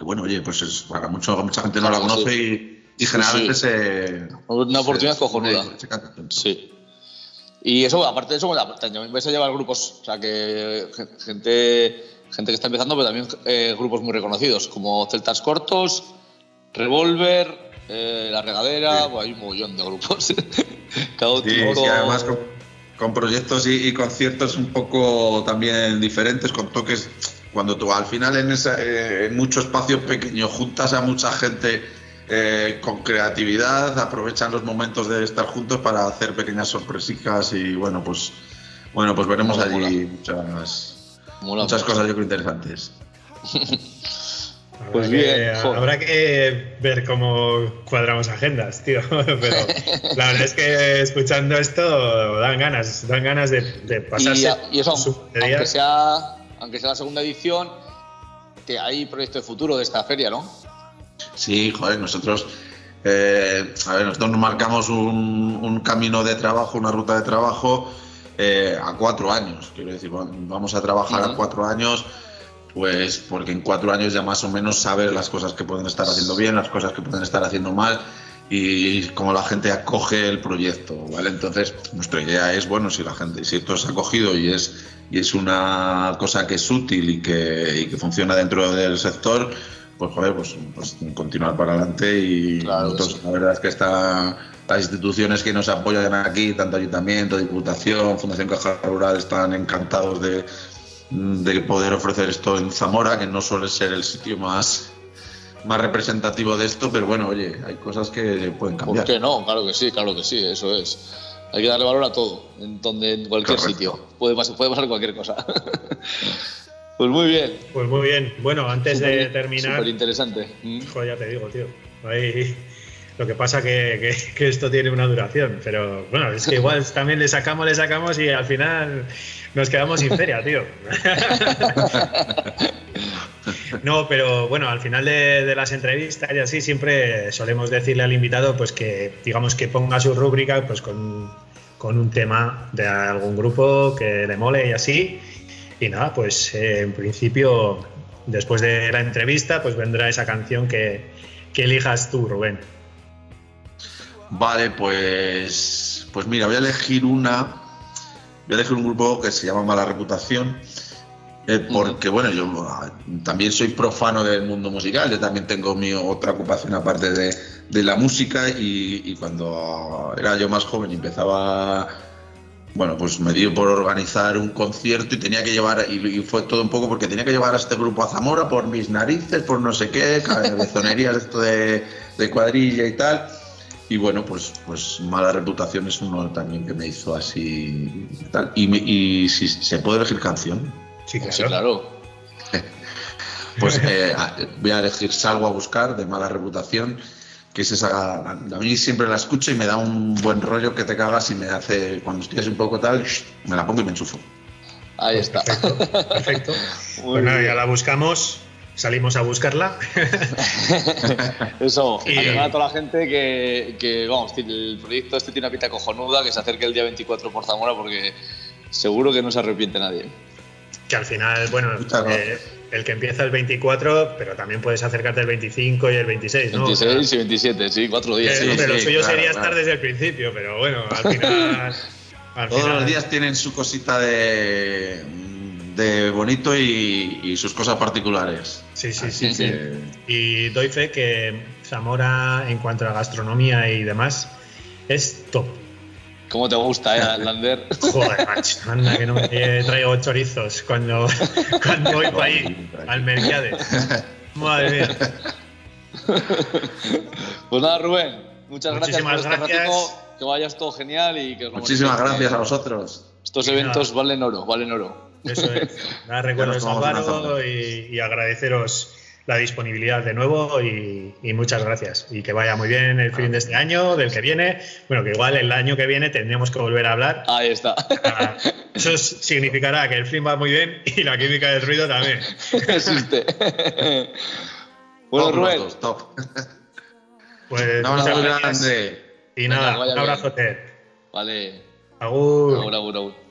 [0.01, 4.29] bueno, oye, pues es, para mucho, mucha gente no la conoce y, generalmente se...
[4.47, 5.65] Una oportunidad cojonuda.
[6.29, 6.71] sí.
[7.65, 10.89] Y eso, aparte de eso, también vais a llevar grupos, o sea, que
[11.25, 16.15] gente gente que está empezando, pero también eh, grupos muy reconocidos, como Celtas Cortos,
[16.73, 20.35] Revolver, eh, La Regadera, hay un montón de grupos.
[21.19, 21.75] Caótico.
[21.75, 22.25] Sí, además
[22.97, 27.11] con, proyectos y, conciertos un poco también diferentes, con toques.
[27.53, 31.83] Cuando tú al final en, eh, en muchos espacios pequeños juntas a mucha gente
[32.81, 38.33] con creatividad, aprovechan los momentos de estar juntos para hacer pequeñas sorpresicas y bueno, pues
[38.95, 40.92] bueno, pues veremos allí muchas
[41.43, 42.93] Muchas cosas yo creo interesantes.
[44.91, 49.01] Pues bien, habrá que ver cómo cuadramos agendas, tío.
[49.11, 49.27] Pero
[50.17, 53.63] la verdad es que escuchando esto dan ganas, dan ganas de,
[54.11, 54.53] pasarse.
[54.71, 54.93] Y, eso,
[55.41, 57.71] aunque sea, aunque sea la segunda edición,
[58.67, 60.51] que hay proyecto de futuro de esta feria, ¿no?
[61.35, 62.47] Sí, joder, nosotros,
[63.05, 67.93] eh, a ver, nosotros nos marcamos un, camino de trabajo, una ruta de trabajo
[68.39, 69.73] eh, a cuatro años.
[69.75, 72.05] Quiero decir, vamos a trabajar a cuatro años
[72.75, 76.07] pues porque en cuatro años ya más o menos sabes las cosas que pueden estar
[76.07, 78.01] haciendo bien, las cosas que pueden estar haciendo mal
[78.49, 81.31] y cómo la gente acoge el proyecto, ¿vale?
[81.31, 85.19] Entonces, nuestra idea es, bueno, si la gente, si esto es acogido y es, y
[85.19, 89.51] es una cosa que es útil y que, y que funciona dentro del sector,
[89.97, 94.37] pues joder, pues, pues continuar para adelante y nosotros, la verdad es que está
[94.69, 100.45] las instituciones que nos apoyan aquí, tanto Ayuntamiento, Diputación, Fundación Caja Rural, están encantados de,
[101.11, 104.93] de poder ofrecer esto en Zamora, que no suele ser el sitio más,
[105.65, 109.05] más representativo de esto, pero bueno, oye, hay cosas que pueden cambiar.
[109.05, 109.45] ¿Por qué no?
[109.45, 111.17] Claro que sí, claro que sí, eso es.
[111.53, 113.99] Hay que darle valor a todo, en, donde, en cualquier sitio.
[114.19, 115.37] Puede pasar, puede pasar cualquier cosa.
[116.99, 117.59] pues muy bien.
[117.75, 118.33] Pues muy bien.
[118.41, 119.77] Bueno, antes de terminar.
[119.77, 120.49] Súper interesante.
[120.95, 121.67] Joder, ya te digo, tío.
[122.05, 122.57] Ahí
[123.23, 127.21] lo que pasa que, que, esto tiene una duración, pero bueno, es que igual también
[127.21, 129.05] le sacamos, le sacamos y al final
[129.55, 130.65] nos quedamos sin feria, tío.
[133.83, 138.57] No, pero bueno, al final de, las entrevistas y así siempre solemos decirle al invitado
[138.57, 141.29] pues que digamos que ponga su rúbrica pues con,
[141.79, 145.19] con un tema de algún grupo que le mole y así.
[145.81, 147.85] Y nada, pues eh, en principio
[148.27, 151.01] después de la entrevista pues vendrá esa canción que,
[151.53, 152.61] que elijas tú, Rubén.
[154.35, 157.43] Vale, pues, pues mira, voy a elegir una.
[158.47, 160.57] Voy a elegir un grupo que se llama Mala Reputación.
[161.47, 162.91] Eh, porque, bueno, yo ah,
[163.25, 165.11] también soy profano del mundo musical.
[165.11, 167.37] Yo también tengo mi otra ocupación aparte de,
[167.69, 168.49] de la música.
[168.49, 171.89] Y, cuando era yo más joven y empezaba.
[172.75, 176.63] Bueno, pues me dio por organizar un concierto y tenía que llevar, y, fue todo
[176.63, 179.61] un poco porque tenía que llevar a este grupo a Zamora por mis narices, por
[179.61, 181.85] no sé qué, cabezonerías esto de,
[182.17, 183.29] de cuadrilla y tal.
[183.93, 188.09] Y bueno, pues, pues mala reputación es uno también que me hizo así.
[188.55, 190.73] Y, si se puede elegir canción.
[191.05, 191.91] Sí, claro.
[193.61, 194.15] pues eh,
[194.63, 196.99] voy a elegir Salgo a buscar de mala reputación,
[197.53, 198.31] que es esa.
[198.31, 201.35] A mí siempre la escucho y me da un buen rollo que te cagas y
[201.35, 202.01] me hace.
[202.03, 203.05] Cuando estoy así un poco tal,
[203.45, 204.19] me la pongo y me enchufo.
[204.97, 205.43] Ahí está.
[205.43, 206.09] Perfecto.
[206.09, 206.53] perfecto.
[207.05, 208.41] bueno, ya la buscamos
[208.83, 209.79] salimos a buscarla.
[211.61, 212.37] Eso, y...
[212.37, 216.33] a toda la gente que, que, vamos, el proyecto este tiene una pita cojonuda, que
[216.33, 218.13] se acerque el día 24 por Zamora porque
[218.71, 220.07] seguro que no se arrepiente nadie.
[220.89, 221.71] Que al final, bueno,
[222.09, 222.39] eh,
[222.73, 226.67] el que empieza el 24, pero también puedes acercarte el 25 y el 26, ¿no?
[226.67, 228.41] 26 y 27, sí, cuatro días.
[228.41, 231.75] Eh, pero lo suyo sería estar desde el principio, pero bueno, al final...
[232.49, 235.05] Todos los días tienen su cosita de
[235.75, 238.63] de bonito y, sus cosas particulares.
[238.75, 239.51] Sí, sí, sí, sí.
[240.07, 244.29] Y doy fe que Zamora, en cuanto a gastronomía y demás,
[244.89, 245.47] es top.
[246.29, 247.69] ¿Cómo te gusta, eh, Lander?
[247.81, 251.07] Joder, macho, anda que no me traigo chorizos cuando,
[251.63, 253.57] cuando voy para ahí, al Mercade.
[254.35, 254.89] Madre mía.
[257.51, 259.95] Pues nada, Rubén, muchas Muchísimas gracias por este gracias.
[260.19, 263.05] que vayas todo genial y que Muchísimas gracias a vosotros.
[263.23, 265.12] Estos eventos valen oro, valen oro.
[265.25, 265.69] Eso es.
[266.09, 272.07] Nada, recuerdos Álvaro y, y, agradeceros la disponibilidad de nuevo y, muchas gracias.
[272.11, 274.61] Y que vaya muy bien el fin de este año, del que viene.
[274.89, 277.25] Bueno, que igual el año que viene tendríamos que volver a hablar.
[277.29, 277.75] Ahí está.
[278.05, 278.37] Ah,
[278.75, 282.21] eso significará que el film va muy bien y la química del ruido también.
[282.69, 283.25] Existe.
[285.11, 285.63] bueno, Rubén.
[285.81, 286.19] top.
[287.49, 289.13] Pues un abrazo grande.
[289.37, 290.57] Y nada, un abrazo, Ted.
[291.13, 291.63] Vale.
[292.01, 292.59] Agur.
[292.59, 293.22] Agur, agur, agur.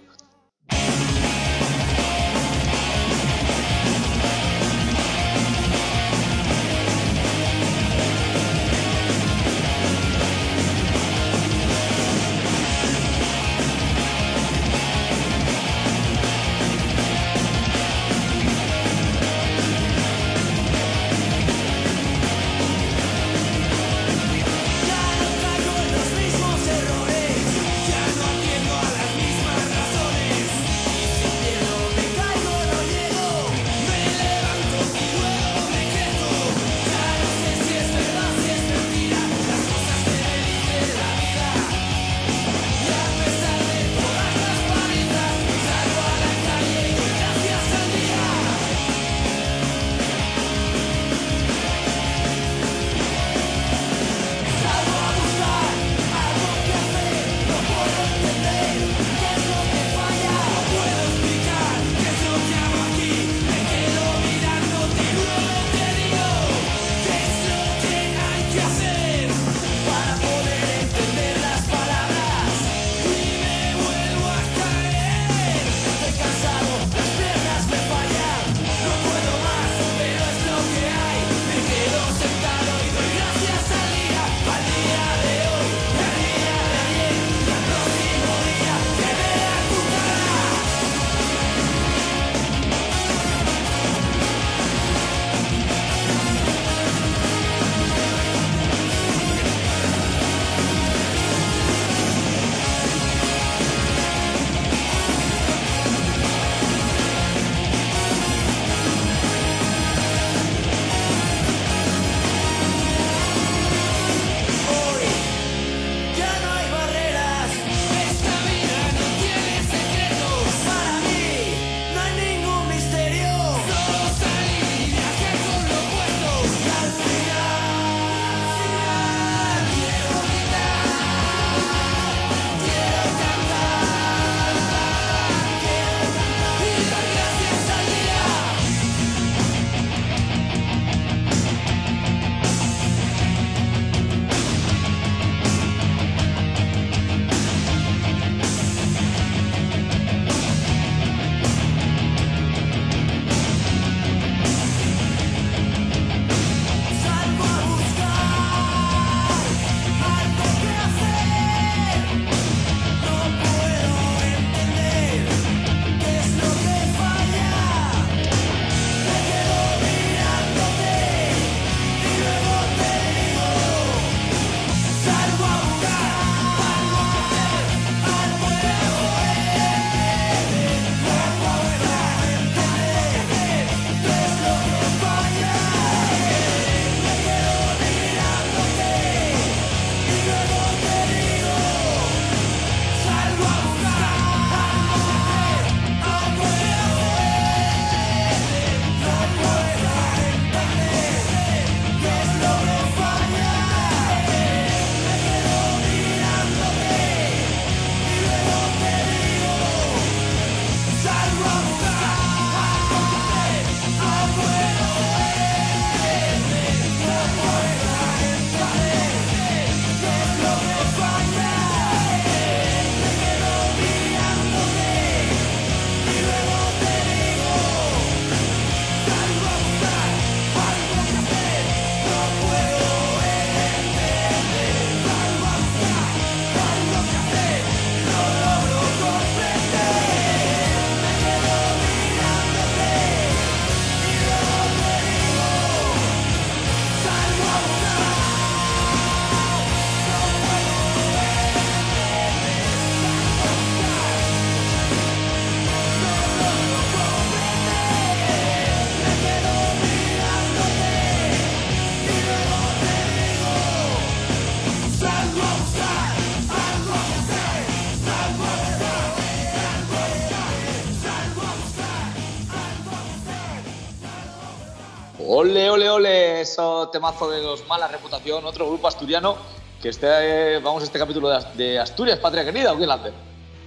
[275.33, 279.37] Ole, ole, ole, eso temazo de los mala reputación, otro grupo asturiano
[279.81, 283.11] que esté, vamos a este capítulo de Asturias, patria querida, ¿o qué late?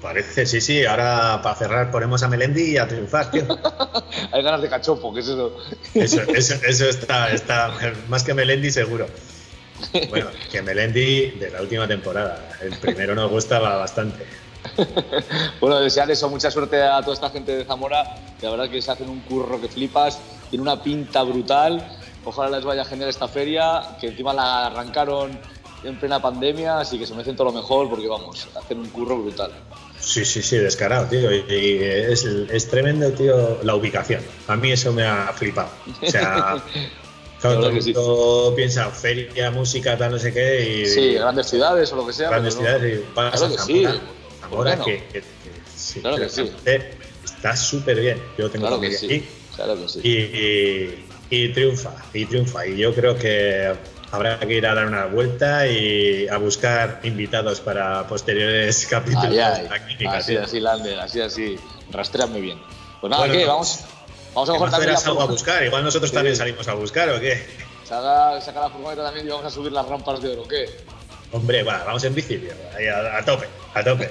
[0.03, 0.85] Parece, sí, sí.
[0.85, 3.45] Ahora para cerrar ponemos a Melendi y a triunfar, tío.
[4.33, 5.57] Hay ganas de cachopo, ¿qué es eso?
[5.95, 7.73] Eso, eso, eso está, está
[8.09, 9.07] más que Melendi seguro.
[10.11, 12.47] Bueno, que Melendi de la última temporada.
[12.61, 14.27] El primero nos gustaba bastante.
[15.61, 18.83] bueno, desear eso, mucha suerte a toda esta gente de Zamora, que la verdad que
[18.83, 20.19] se hacen un curro que flipas,
[20.55, 21.85] tiene una pinta brutal.
[22.25, 25.37] Ojalá les vaya genial esta feria, que encima la arrancaron
[25.83, 29.19] en plena pandemia, así que se merecen todo lo mejor porque vamos, hacen un curro
[29.19, 29.51] brutal.
[29.99, 31.33] Sí, sí, sí, descarado, tío.
[31.33, 34.23] Y, es, es, tremendo, tío, la ubicación.
[34.47, 35.71] A mí eso me ha flipado.
[36.01, 36.63] O sea,
[37.43, 40.83] todo el mundo piensa feria, música, tal, no sé qué.
[40.83, 42.31] Y, sí, grandes ciudades o lo que sea.
[42.31, 43.89] Grandes ciudades y claro que
[44.41, 44.85] Zamora, sí.
[44.85, 45.23] que, que,
[45.75, 46.49] sí, claro que sí.
[47.25, 48.23] Está súper bien.
[48.39, 49.07] Yo tengo claro que sí.
[49.07, 49.25] aquí.
[49.57, 50.01] Claro que sí.
[50.03, 52.67] Y, y triunfa, y triunfa.
[52.67, 53.73] Y yo creo que
[54.11, 59.85] habrá que ir a dar una vuelta y a buscar invitados para posteriores capítulos la
[59.85, 60.19] clínica.
[60.19, 61.57] Así, así, Lander, así, así.
[61.91, 62.59] Rastrea muy bien.
[63.01, 63.45] Pues nada, ¿qué?
[63.45, 63.81] Vamos,
[64.35, 64.97] vamos a coger también.
[64.97, 65.65] algo a buscar?
[65.65, 67.47] Igual nosotros también salimos a buscar, ¿o qué?
[67.85, 70.71] Saca, saca la furgoneta también y vamos a subir las rampas de oro, ¿qué?
[71.33, 72.41] Hombre, va, vamos en bici,
[72.77, 74.09] ahí a, a, tope, a tope.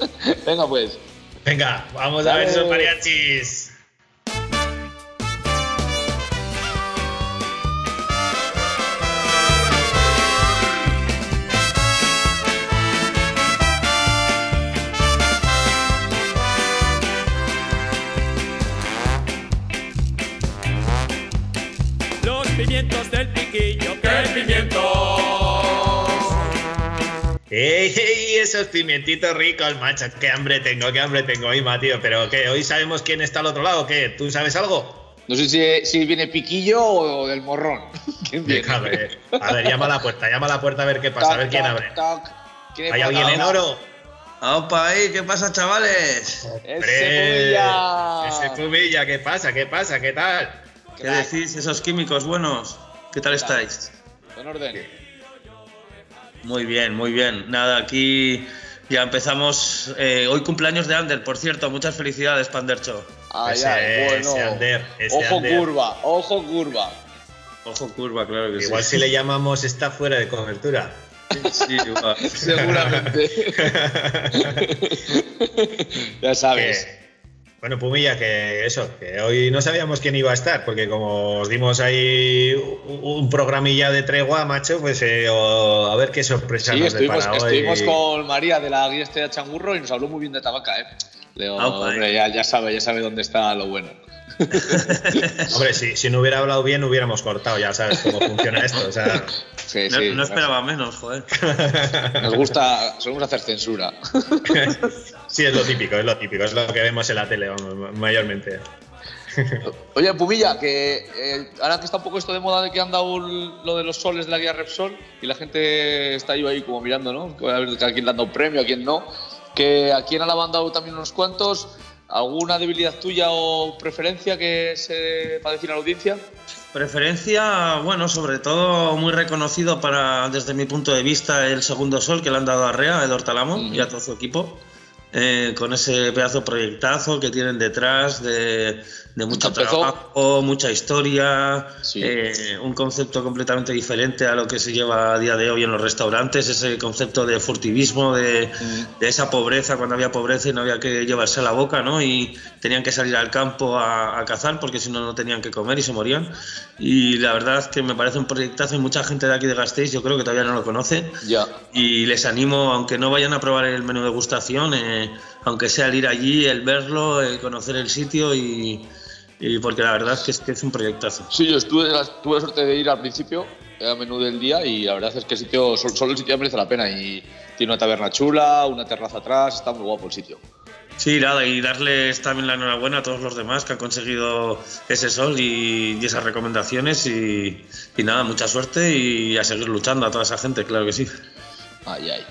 [0.46, 0.98] Venga, pues.
[1.44, 3.65] Venga, vamos a ver esos mariachis.
[27.96, 28.36] ¡Ey!
[28.36, 30.06] Esos pimientitos ricos, macho.
[30.20, 32.00] ¡Qué hambre tengo, qué hambre tengo hoy, tío!
[32.00, 32.48] ¿Pero qué?
[32.48, 33.86] ¿Hoy sabemos quién está al otro lado?
[33.86, 34.10] ¿Qué?
[34.10, 35.14] ¿Tú sabes algo?
[35.28, 37.80] No sé si, si viene piquillo o del morrón.
[38.30, 38.72] ¿Quién viene?
[38.72, 41.10] A ver, a ver, llama a la puerta, llama a la puerta a ver qué
[41.10, 41.92] pasa, a ver quién abre.
[42.92, 43.78] ¿Hay alguien en oro?
[44.40, 45.10] ¡Opa ahí!
[45.12, 46.46] ¿Qué pasa, chavales?
[46.62, 48.28] ¡Ese Pumilla!
[48.28, 49.06] ¡Ese Pumilla!
[49.06, 49.52] ¿Qué pasa?
[49.52, 49.98] ¿Qué pasa?
[49.98, 50.62] ¿Qué tal?
[50.96, 52.78] ¿Qué decís, esos químicos buenos?
[53.12, 53.90] ¿Qué tal estáis?
[54.38, 55.05] En orden.
[56.46, 57.50] Muy bien, muy bien.
[57.50, 58.46] Nada, aquí
[58.88, 59.92] ya empezamos.
[59.98, 61.68] Eh, hoy cumpleaños de Ander, por cierto.
[61.70, 63.04] Muchas felicidades, Pandercho.
[63.30, 63.60] Ay,
[64.06, 64.30] bueno.
[65.10, 66.92] ojo curva, ojo curva.
[67.64, 68.66] Ojo curva, claro que sí.
[68.66, 70.92] Igual si le llamamos está fuera de cobertura.
[71.50, 72.16] Sí, igual.
[72.16, 73.28] Seguramente.
[76.22, 76.86] ya sabes.
[77.60, 81.48] Bueno, Pumilla, que eso, que hoy no sabíamos quién iba a estar, porque como os
[81.48, 82.54] dimos ahí
[82.86, 87.82] un programilla de tregua, macho, pues eh, a ver qué sorpresa sí, nos estuvimos, estuvimos
[87.82, 90.84] con María de la guía de Changurro y nos habló muy bien de Tabaca, ¿eh?
[91.34, 93.88] Leo, ah, hombre, ya, ya, sabe, ya sabe dónde está lo bueno.
[94.38, 98.92] hombre, si, si no hubiera hablado bien, hubiéramos cortado, ya sabes cómo funciona esto, o
[98.92, 99.24] sea...
[99.66, 101.24] Sí, no, no, esperaba menos, joder.
[102.22, 103.92] Nos gusta, solemos hacer censura.
[105.36, 107.50] Sí, es lo típico, es lo típico, es lo que vemos en la tele
[107.92, 108.58] mayormente.
[109.94, 112.90] Oye, Pumilla, que eh, ahora que está un poco esto de moda de que han
[112.90, 116.80] dado lo de los soles de la guía Repsol y la gente está ahí, como
[116.80, 117.36] mirando, ¿no?
[117.50, 119.04] A ver a quién le han dado premio, a quién no.
[119.54, 121.68] Que a quién le han dado también unos cuantos.
[122.08, 126.16] ¿Alguna debilidad tuya o preferencia que se para decir a la audiencia?
[126.72, 132.22] Preferencia, bueno, sobre todo muy reconocido para, desde mi punto de vista, el segundo sol
[132.22, 134.58] que le han dado a Rea, el Hortalamo y a todo su equipo.
[135.12, 138.82] Eh, con ese pedazo proyectazo que tienen detrás de,
[139.16, 145.14] de mucho trabajo, mucha historia, eh, un concepto completamente diferente a lo que se lleva
[145.14, 149.00] a día de hoy en los restaurantes, ese concepto de furtivismo, de, mm.
[149.00, 152.02] de esa pobreza, cuando había pobreza y no había que llevarse a la boca, ¿no?
[152.02, 155.78] Y tenían que salir al campo a, cazar porque si no, no tenían que comer
[155.78, 156.30] y se morían.
[156.78, 159.54] Y la verdad es que me parece un proyectazo y mucha gente de aquí de
[159.54, 161.10] Gasteiz yo creo que todavía no lo conoce.
[161.26, 161.46] Ya.
[161.72, 165.10] Y les animo, aunque no vayan a probar el menú de gustación, eh,
[165.44, 168.86] aunque sea el ir allí, el verlo, el conocer el sitio y
[169.38, 171.26] y porque la verdad es que es, que es un proyectazo.
[171.30, 171.88] Sí, yo estuve,
[172.22, 173.46] tuve la suerte de ir al principio,
[173.80, 176.56] a menú del día, y la verdad es que el sitio, solo el sitio merece
[176.56, 176.88] la pena.
[176.90, 177.22] Y
[177.56, 180.38] tiene una taberna chula, una terraza atrás, está muy guapo el sitio.
[180.96, 184.58] Sí, nada, y darles también la enhorabuena a todos los demás que han conseguido
[184.88, 187.06] ese sol y, esas recomendaciones.
[187.06, 187.66] Y,
[187.96, 191.06] y, nada, mucha suerte y a seguir luchando a toda esa gente, claro que sí.
[191.84, 192.24] Ay, ay.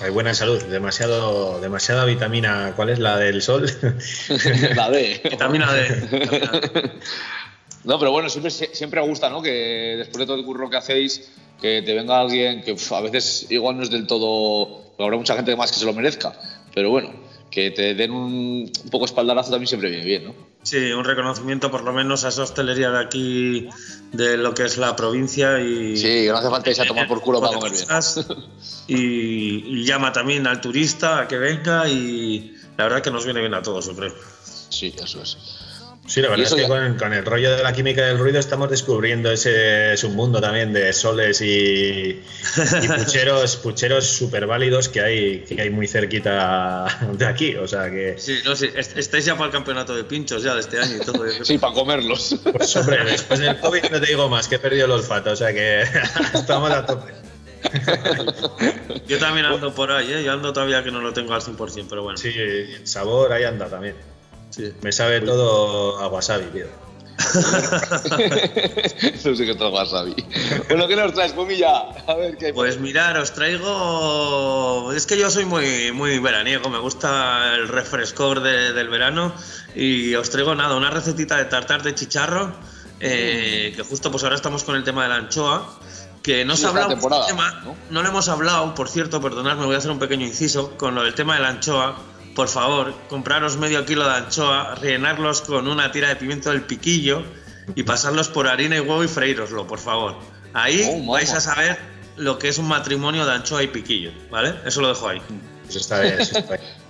[0.00, 2.72] Hay buena salud, demasiado, demasiada vitamina.
[2.74, 3.70] ¿Cuál es la del sol?
[4.74, 5.20] la D.
[5.30, 6.90] vitamina D.
[7.84, 9.40] no, pero bueno, siempre, siempre gusta, ¿no?
[9.40, 11.30] Que después de todo el curro que hacéis,
[11.60, 14.82] que te venga alguien que a veces igual no es del todo.
[14.98, 16.34] Habrá mucha gente más que se lo merezca,
[16.74, 17.12] pero bueno,
[17.50, 20.34] que te den un, un poco espaldarazo también siempre viene bien, ¿no?
[20.64, 23.68] Sí, un reconocimiento por lo menos a esa hostelería de aquí,
[24.12, 25.94] de lo que es la provincia y...
[25.96, 27.86] Sí, no hace falta irse a tomar por culo para comer bien.
[28.86, 33.40] Y, y llama también al turista a que venga y la verdad que nos viene
[33.40, 34.14] bien a todos, creo.
[34.70, 35.36] Sí, eso es.
[36.06, 38.38] Sí, la verdad es que ya- con, con el rollo de la química del ruido
[38.38, 41.46] estamos descubriendo ese submundo también de soles y,
[42.22, 47.56] y pucheros, pucheros súper válidos que hay, que hay muy cerquita de aquí.
[47.56, 50.54] O sea que, Sí, no, sí, est- estáis ya para el campeonato de pinchos ya
[50.54, 51.24] de este año y todo.
[51.42, 52.36] Sí, para comerlos.
[52.52, 55.30] pues hombre, después del COVID no te digo más, que he perdido el olfato.
[55.30, 55.82] O sea que
[56.34, 57.12] estamos a tope.
[59.08, 60.22] Yo también ando por ahí, ¿eh?
[60.22, 62.18] Yo ando todavía que no lo tengo al 100%, pero bueno.
[62.18, 63.94] Sí, el sabor ahí anda también.
[64.54, 64.72] Sí.
[64.82, 66.66] Me sabe todo a wasabi, tío.
[69.24, 70.14] no sé qué tal wasabi.
[70.68, 71.82] Bueno, ¿qué nos traes, Pumilla?
[72.06, 72.52] A ver qué hay.
[72.52, 74.92] Pues mirar, os traigo.
[74.92, 79.34] Es que yo soy muy, muy veraniego, me gusta el refrescor de- del verano.
[79.74, 82.52] Y os traigo nada, una recetita de tartar de chicharro.
[83.00, 85.78] eh, que justo pues ahora estamos con el tema de la anchoa.
[86.22, 86.96] Que no Sí, se ha hablado
[87.26, 87.76] tema, ¿no?
[87.90, 91.02] no le hemos hablado, por cierto, perdonadme, voy a hacer un pequeño inciso con lo
[91.02, 91.96] del tema de la anchoa.
[92.34, 97.22] Por favor, compraros medio kilo de anchoa, rellenarlos con una tira de pimiento del piquillo
[97.74, 100.16] y pasarlos por harina y huevo y freíroslo, por favor.
[100.52, 101.78] Ahí Oh, vais a saber
[102.16, 104.54] lo que es un matrimonio de anchoa y piquillo, ¿vale?
[104.64, 105.22] Eso lo dejo ahí.
[105.64, 106.84] Pues está bien, eso está bien.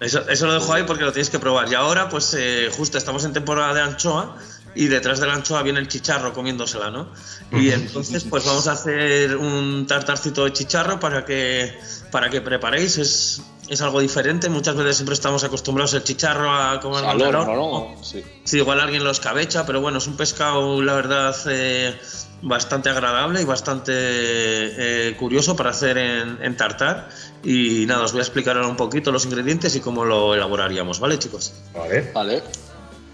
[0.00, 1.70] Eso, eso lo dejo ahí porque lo tenéis que probar.
[1.70, 4.36] Y ahora, pues eh, justo estamos en temporada de anchoa
[4.74, 7.12] y detrás de la anchoa viene el chicharro comiéndosela, ¿no?
[7.52, 11.76] Y entonces, pues vamos a hacer un tartarcito de chicharro para que,
[12.12, 12.96] para que preparéis.
[12.98, 14.48] Es, es algo diferente.
[14.48, 18.04] Muchas veces siempre estamos acostumbrados el chicharro a comer Al horno, ¿no?
[18.04, 18.22] Sí.
[18.44, 21.98] Sí, igual alguien lo escabecha, pero bueno, es un pescado, la verdad, eh,
[22.42, 27.08] bastante agradable y bastante eh, curioso para hacer en, en tartar.
[27.42, 31.00] Y nada, os voy a explicar ahora un poquito los ingredientes y cómo lo elaboraríamos,
[31.00, 31.52] ¿vale, chicos?
[31.74, 32.10] Vale.
[32.14, 32.42] Vale.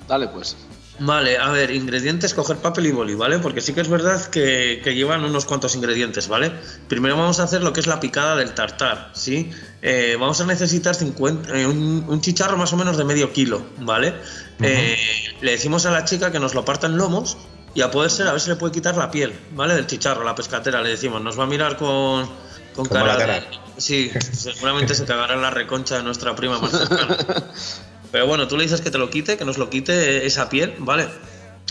[0.09, 0.57] Dale, pues.
[1.01, 3.41] Vale, a ver, ingredientes, coger papel y boli, ¿vale?
[3.41, 6.53] Porque sí que es verdad que, que llevan unos cuantos ingredientes, ¿vale?
[6.89, 9.51] Primero vamos a hacer lo que es la picada del tartar, ¿sí?
[9.83, 13.67] Eh, vamos a necesitar 50, eh, un, un chicharro más o menos de medio kilo,
[13.79, 14.15] ¿vale?
[14.63, 14.97] Eh,
[15.41, 17.39] le decimos a la chica que nos lo parta en lomos
[17.75, 19.75] y a poder ser, a ver si le puede quitar la piel, ¿vale?
[19.75, 21.21] Del chicharro, la pescatera, le decimos.
[21.21, 22.31] Nos va a mirar con,
[22.73, 23.45] con cara, mala de- cara.
[23.79, 27.17] Sí, seguramente se cagará en la reconcha de nuestra prima más cercana.
[28.15, 30.73] Pero bueno, tú le dices que te lo quite, que nos lo quite esa piel,
[30.79, 31.09] ¿vale?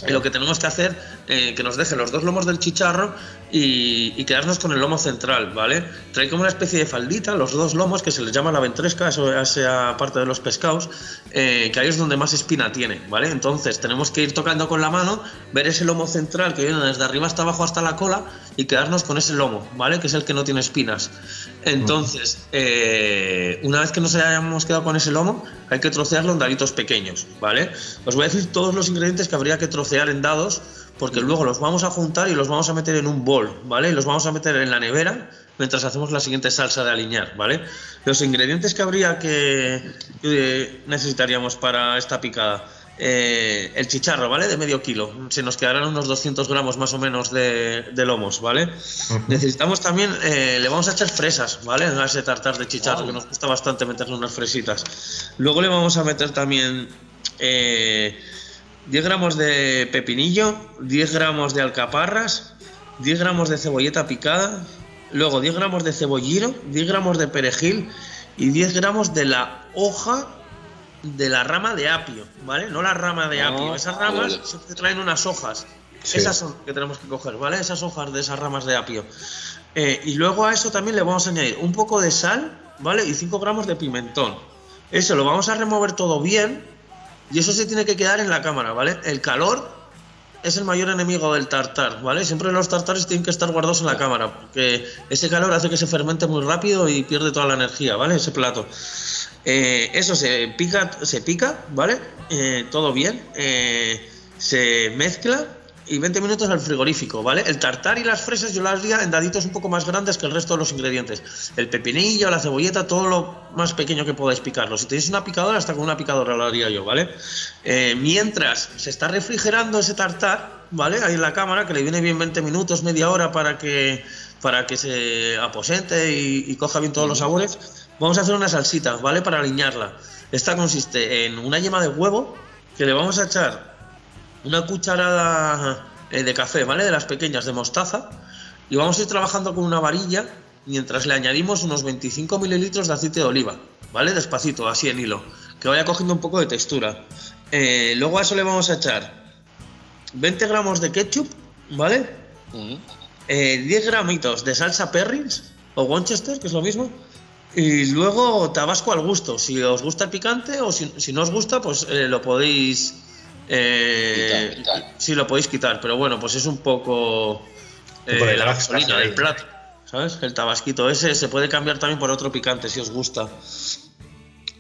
[0.05, 0.93] Y lo que tenemos que hacer,
[1.29, 3.15] eh, que nos deje los dos lomos del chicharro
[3.53, 5.85] y, y quedarnos con el lomo central, ¿vale?
[6.11, 9.09] Trae como una especie de faldita, los dos lomos, que se les llama la ventresca,
[9.09, 10.89] eso esa parte de los pescados,
[11.29, 13.29] eh, que ahí es donde más espina tiene, ¿vale?
[13.29, 15.21] Entonces tenemos que ir tocando con la mano,
[15.53, 18.25] ver ese lomo central que viene desde arriba hasta abajo hasta la cola
[18.57, 19.99] y quedarnos con ese lomo, ¿vale?
[19.99, 21.11] Que es el que no tiene espinas.
[21.63, 26.39] Entonces, eh, una vez que nos hayamos quedado con ese lomo, hay que trocearlo en
[26.39, 27.69] daditos pequeños, ¿vale?
[28.03, 30.63] Os voy a decir todos los ingredientes que habría que trocear en dados,
[30.99, 33.89] porque luego los vamos a juntar y los vamos a meter en un bol, ¿vale?
[33.89, 37.35] Y los vamos a meter en la nevera mientras hacemos la siguiente salsa de aliñar,
[37.35, 37.61] ¿vale?
[38.05, 39.81] Los ingredientes que habría que,
[40.21, 42.65] que necesitaríamos para esta picada.
[42.99, 44.47] eh, el chicharro, ¿vale?
[44.47, 45.11] De medio kilo.
[45.29, 48.69] Se nos quedarán unos 200 gramos más o menos de, de lomos, ¿vale?
[49.27, 51.85] Necesitamos también, eh, le vamos a echar fresas, ¿vale?
[51.85, 54.83] A ese tartar de chicharro, que nos gusta bastante meterle unas fresitas.
[55.39, 56.87] Luego le vamos a meter también
[57.39, 58.19] eh,
[58.87, 62.53] 10 gramos de pepinillo, 10 gramos de alcaparras,
[62.99, 64.65] 10 gramos de cebolleta picada,
[65.11, 67.89] luego 10 gramos de cebollino, 10 gramos de perejil
[68.37, 70.27] y 10 gramos de la hoja
[71.03, 72.69] de la rama de apio, ¿vale?
[72.69, 73.75] No la rama de Ah, apio.
[73.75, 74.45] Esas vale, ramas vale.
[74.47, 75.65] siempre traen unas hojas.
[76.03, 76.17] Sí.
[76.17, 77.57] Esas son que tenemos que coger, ¿vale?
[77.59, 79.05] Esas hojas de esas ramas de apio.
[79.75, 83.05] Eh, y luego a eso también le vamos a añadir un poco de sal, ¿vale?
[83.05, 84.35] Y 5 gramos de pimentón.
[84.91, 86.63] Eso lo vamos a remover todo bien
[87.31, 88.99] y eso se tiene que quedar en la cámara, ¿vale?
[89.05, 89.83] El calor
[90.43, 92.25] es el mayor enemigo del tartar, ¿vale?
[92.25, 95.77] Siempre los tartares tienen que estar guardados en la cámara, porque ese calor hace que
[95.77, 98.15] se fermente muy rápido y pierde toda la energía, ¿vale?
[98.15, 98.67] Ese plato.
[99.45, 101.99] Eh, eso se pica, se pica, ¿vale?
[102.29, 103.23] Eh, todo bien.
[103.35, 105.47] eh, se mezcla
[105.87, 107.43] y 20 minutos al frigorífico, ¿vale?
[107.45, 110.25] El tartar y las fresas yo las haría en daditos un poco más grandes que
[110.25, 111.51] el resto de los ingredientes.
[111.57, 114.77] El pepinillo, la cebolleta, todo lo más pequeño que podáis picarlo.
[114.77, 117.09] Si tenéis una picadora, hasta con una picadora lo haría yo, ¿vale?
[117.63, 121.03] Eh, mientras se está refrigerando ese tartar, ¿vale?
[121.03, 124.05] Ahí en la cámara, que le viene bien 20 minutos, media hora para que,
[124.41, 127.59] para que se aposente y, y coja bien todos los sabores,
[127.99, 129.21] vamos a hacer una salsita, ¿vale?
[129.21, 129.97] Para aliñarla.
[130.31, 132.35] Esta consiste en una yema de huevo
[132.77, 133.72] que le vamos a echar
[134.43, 136.83] una cucharada eh, de café, ¿vale?
[136.85, 138.09] De las pequeñas de mostaza.
[138.69, 140.25] Y vamos a ir trabajando con una varilla
[140.65, 143.57] mientras le añadimos unos 25 mililitros de aceite de oliva,
[143.91, 144.13] ¿vale?
[144.13, 145.23] Despacito, así en hilo,
[145.59, 147.05] que vaya cogiendo un poco de textura.
[147.51, 149.23] Eh, luego a eso le vamos a echar
[150.13, 151.27] 20 gramos de ketchup,
[151.71, 152.09] ¿vale?
[152.53, 152.79] Ujú.
[153.27, 156.89] Eh, 10 gramitos de salsa Perrins o Winchester, que es lo mismo.
[157.55, 159.37] Y luego tabasco al gusto.
[159.37, 163.02] Si os gusta el picante o si, si no os gusta, pues eh, lo podéis.
[163.49, 164.93] Eh, Quitar, quitar.
[164.97, 167.41] Sí, lo podéis quitar, pero bueno, pues es un poco.
[168.07, 169.43] eh, la gasolina del plato.
[169.85, 170.17] ¿Sabes?
[170.21, 173.29] El tabasquito ese se puede cambiar también por otro picante si os gusta.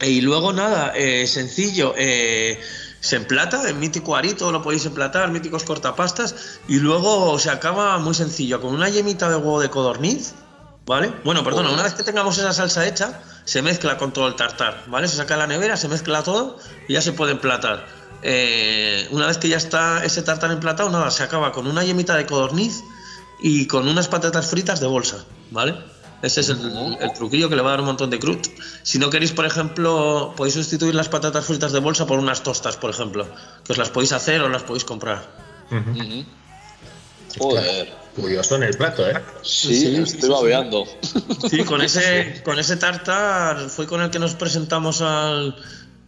[0.01, 2.59] Y luego nada, eh, sencillo, eh,
[2.99, 8.13] se emplata en mítico arito, lo podéis emplatar, míticos cortapastas, y luego se acaba muy
[8.13, 10.33] sencillo, con una yemita de huevo de codorniz,
[10.85, 11.11] ¿vale?
[11.23, 14.83] Bueno, perdona, una vez que tengamos esa salsa hecha, se mezcla con todo el tartar,
[14.87, 15.07] ¿vale?
[15.07, 17.85] Se saca de la nevera, se mezcla todo y ya se puede emplatar.
[18.23, 22.15] Eh, una vez que ya está ese tartar emplatado, nada, se acaba con una yemita
[22.15, 22.83] de codorniz
[23.41, 25.75] y con unas patatas fritas de bolsa, ¿vale?
[26.21, 28.47] Ese es el, el truquillo que le va a dar un montón de crut.
[28.81, 32.77] Si no queréis, por ejemplo, podéis sustituir las patatas fritas de bolsa por unas tostas,
[32.77, 33.27] por ejemplo,
[33.65, 35.21] que os las podéis hacer o las podéis comprar.
[35.69, 36.25] Ujú.
[37.37, 38.03] Joder.
[38.15, 39.19] Curioso en el plato, ¿eh?
[39.41, 40.85] Sí, Sí, estoy babeando.
[41.49, 45.55] Sí, con ese, con ese tartar fue con el que nos presentamos al,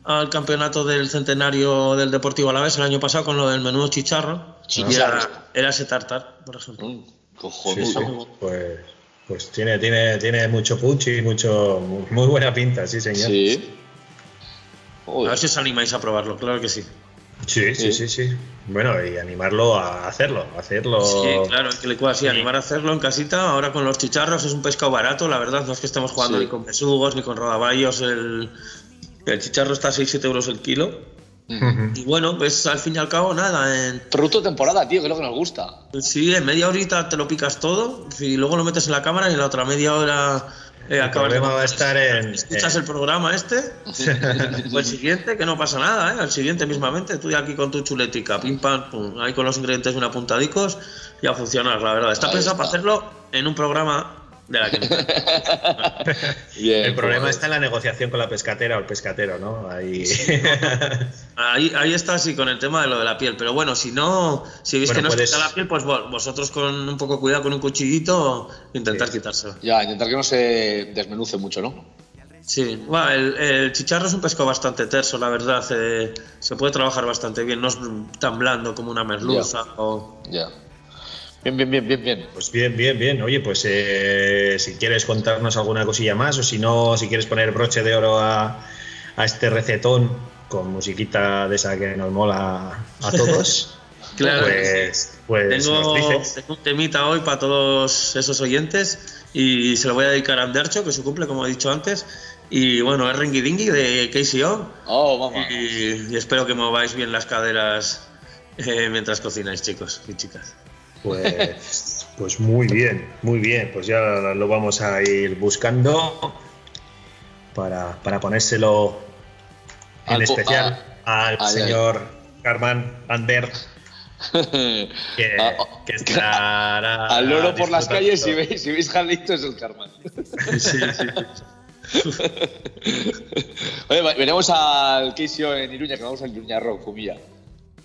[0.06, 4.58] al campeonato del centenario del Deportivo Alavés el año pasado con lo del menudo chicharro.
[4.68, 4.92] Chicharro.
[4.92, 6.88] Y era, era ese tartar, por ejemplo.
[6.88, 7.04] Mm,
[7.76, 8.00] Sí, sí.
[8.40, 8.80] Pues,
[9.28, 11.82] pues tiene, tiene, tiene mucho puchi y mucho,
[12.12, 13.28] muy buena pinta, sí, señor.
[13.28, 13.74] Sí.
[15.08, 16.84] A ver si os animáis a probarlo, claro que sí.
[17.46, 18.30] Sí, sí, sí, sí.
[18.68, 21.06] Bueno, y animarlo a hacerlo, a hacerlo.
[21.06, 23.50] Sí, claro, que le así animar a hacerlo en casita.
[23.52, 25.66] Ahora con los chicharros es un pescado barato, la verdad.
[25.66, 26.46] No es que estemos jugando Sí.
[26.46, 28.02] ni con besugos ni con rodaballos.
[28.02, 28.50] El,
[29.26, 31.16] el chicharro está a 6-7 euros el kilo.
[31.48, 33.88] Y bueno, pues al fin y al cabo, nada.
[33.90, 35.68] En, Producto de temporada, tío, que es lo que nos gusta.
[36.02, 38.08] sí, en media horita te lo picas todo.
[38.20, 40.48] Y luego lo metes en la cámara y en la otra media hora.
[40.90, 43.58] eh, El acabas de- problema va a estar en- Escuchas en- el programa este,
[44.74, 46.18] o el siguiente, que no pasa nada, ¿eh?
[46.24, 49.58] El siguiente mismamente, tú ya aquí con tu chuletica, pim pam, pum, ahí con los
[49.58, 50.78] ingredientes bien apuntadicos,
[51.24, 52.12] ya funciona, la verdad.
[52.12, 52.58] Está Ahí pensado está.
[52.58, 54.78] para hacerlo en un programa de la que
[56.60, 57.34] Bien, El problema joder.
[57.34, 59.70] está en la negociación con la pescatera o el pescatero, ¿no?
[59.70, 60.04] Ahí.
[61.38, 63.36] Ahí, ahí está, sí, con el tema de lo de la piel.
[63.36, 65.84] Pero bueno, si no, si veis Bueno, que no puedes- os quita la piel, pues
[65.84, 69.16] vo- vosotros con un poco cuidado, con un cuchillito, intentar Sí.
[69.18, 69.56] quitárselo.
[69.62, 71.84] Ya, intentar que no se desmenuce mucho, ¿no?
[72.42, 75.66] Sí, bueno, el, el chicharro es un pescado bastante terso, la verdad.
[75.72, 77.78] eh, se puede trabajar bastante bien, no es
[78.20, 79.64] tan blando como una merluza.
[79.78, 80.22] O...
[80.30, 80.48] Ya.
[81.46, 82.28] Bien, bien, bien, bien, bien.
[82.34, 83.22] Pues bien, bien, bien.
[83.22, 87.52] Oye, pues eh, si quieres contarnos alguna cosilla más o si no, si quieres poner
[87.52, 88.66] broche de oro a,
[89.16, 90.10] a este recetón
[90.48, 93.78] con musiquita de esa que nos mola a todos,
[94.18, 99.94] Claro, pues, pues tengo, tengo un temita hoy para todos esos oyentes y se lo
[99.94, 102.08] voy a dedicar a Andercho, que su cumple, como he dicho antes.
[102.50, 104.68] Y bueno, es Ringy Dingy de KCO.
[104.88, 105.46] Oh, mamá.
[105.52, 108.08] Y, y espero que mováis bien las caderas
[108.58, 110.56] eh, mientras cocináis, chicos y chicas.
[111.06, 113.72] Pues, pues muy bien, muy bien.
[113.74, 116.34] Pues ya lo vamos a ir buscando
[117.54, 119.00] para, para ponérselo
[120.08, 122.02] en Al especial al señor
[122.42, 123.52] Carman Ander,
[124.32, 124.90] que,
[125.86, 129.90] que estará Al loro por las calles, si veis, si veis Jalito, es el Carmen.
[130.60, 131.08] Sí, sí.
[133.90, 137.18] Oye, veremos al Keisio en Iruña, que vamos al Iruña Rock, Fumilla,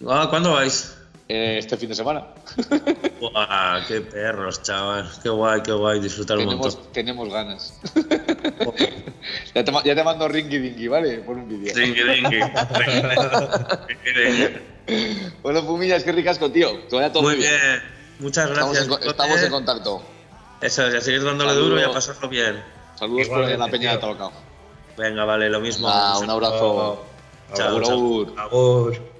[0.08, 0.96] Ah, ¿Cuándo vais?
[1.32, 2.26] Eh, este fin de semana.
[3.86, 5.08] Qué perros, chaval.
[5.22, 6.00] Qué guay, qué guay.
[6.00, 6.70] Disfrutar un montón.
[6.92, 7.80] tenemos, tenemos ganas.
[9.54, 11.18] ya, te, ma- ya te mando Ringy Dingy, ¿vale?
[11.18, 11.72] Por un vídeo.
[11.74, 12.40] Ringy, ringy.
[15.42, 16.88] Bueno, Fumilla, es que ricasco, tío.
[16.88, 17.50] Que vaya todo Muy bien.
[17.50, 17.82] bien.
[18.18, 19.00] Muchas Estamos, gracias.
[19.02, 20.02] en, estamos en contacto.
[20.60, 21.70] Eso, es, a seguir dándole Saludos.
[21.70, 22.62] duro y a pasarlo bien.
[22.98, 24.00] Saludos por la peña de tío.
[24.00, 24.32] Tabacao.
[24.98, 25.88] Venga, vale, lo mismo.
[25.88, 27.04] Ah, un abrazo.
[27.54, 28.34] Chao, Agur, chao.
[28.36, 29.19] agur.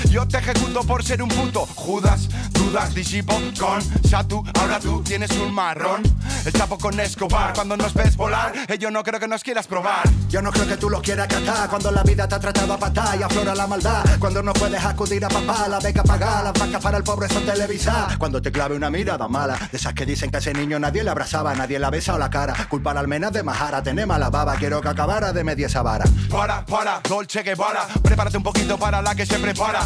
[0.09, 4.43] Yo te ejecuto por ser un puto Judas, dudas, disipo con Satu.
[4.59, 6.01] Ahora tú tienes un marrón.
[6.45, 7.53] El chapo con Escobar.
[7.53, 10.09] Cuando nos ves volar, eh, yo no creo que nos quieras probar.
[10.29, 12.77] Yo no creo que tú los quieras catar cuando la vida te ha tratado a
[12.77, 14.03] patar y aflora la maldad.
[14.19, 17.45] Cuando no puedes acudir a papá, la beca pagar, las vacas para el pobre son
[17.45, 18.17] televisar.
[18.17, 21.03] Cuando te clave una mirada mala, de esas que dicen que a ese niño nadie
[21.03, 22.55] le abrazaba, nadie le ha besado la cara.
[22.69, 26.05] Culpar al menos de majara, tener mala baba, quiero que acabara de media esa vara.
[26.29, 27.87] Para, para, Dolce Guevara.
[28.01, 29.85] Prepárate un poquito para la que se prepara.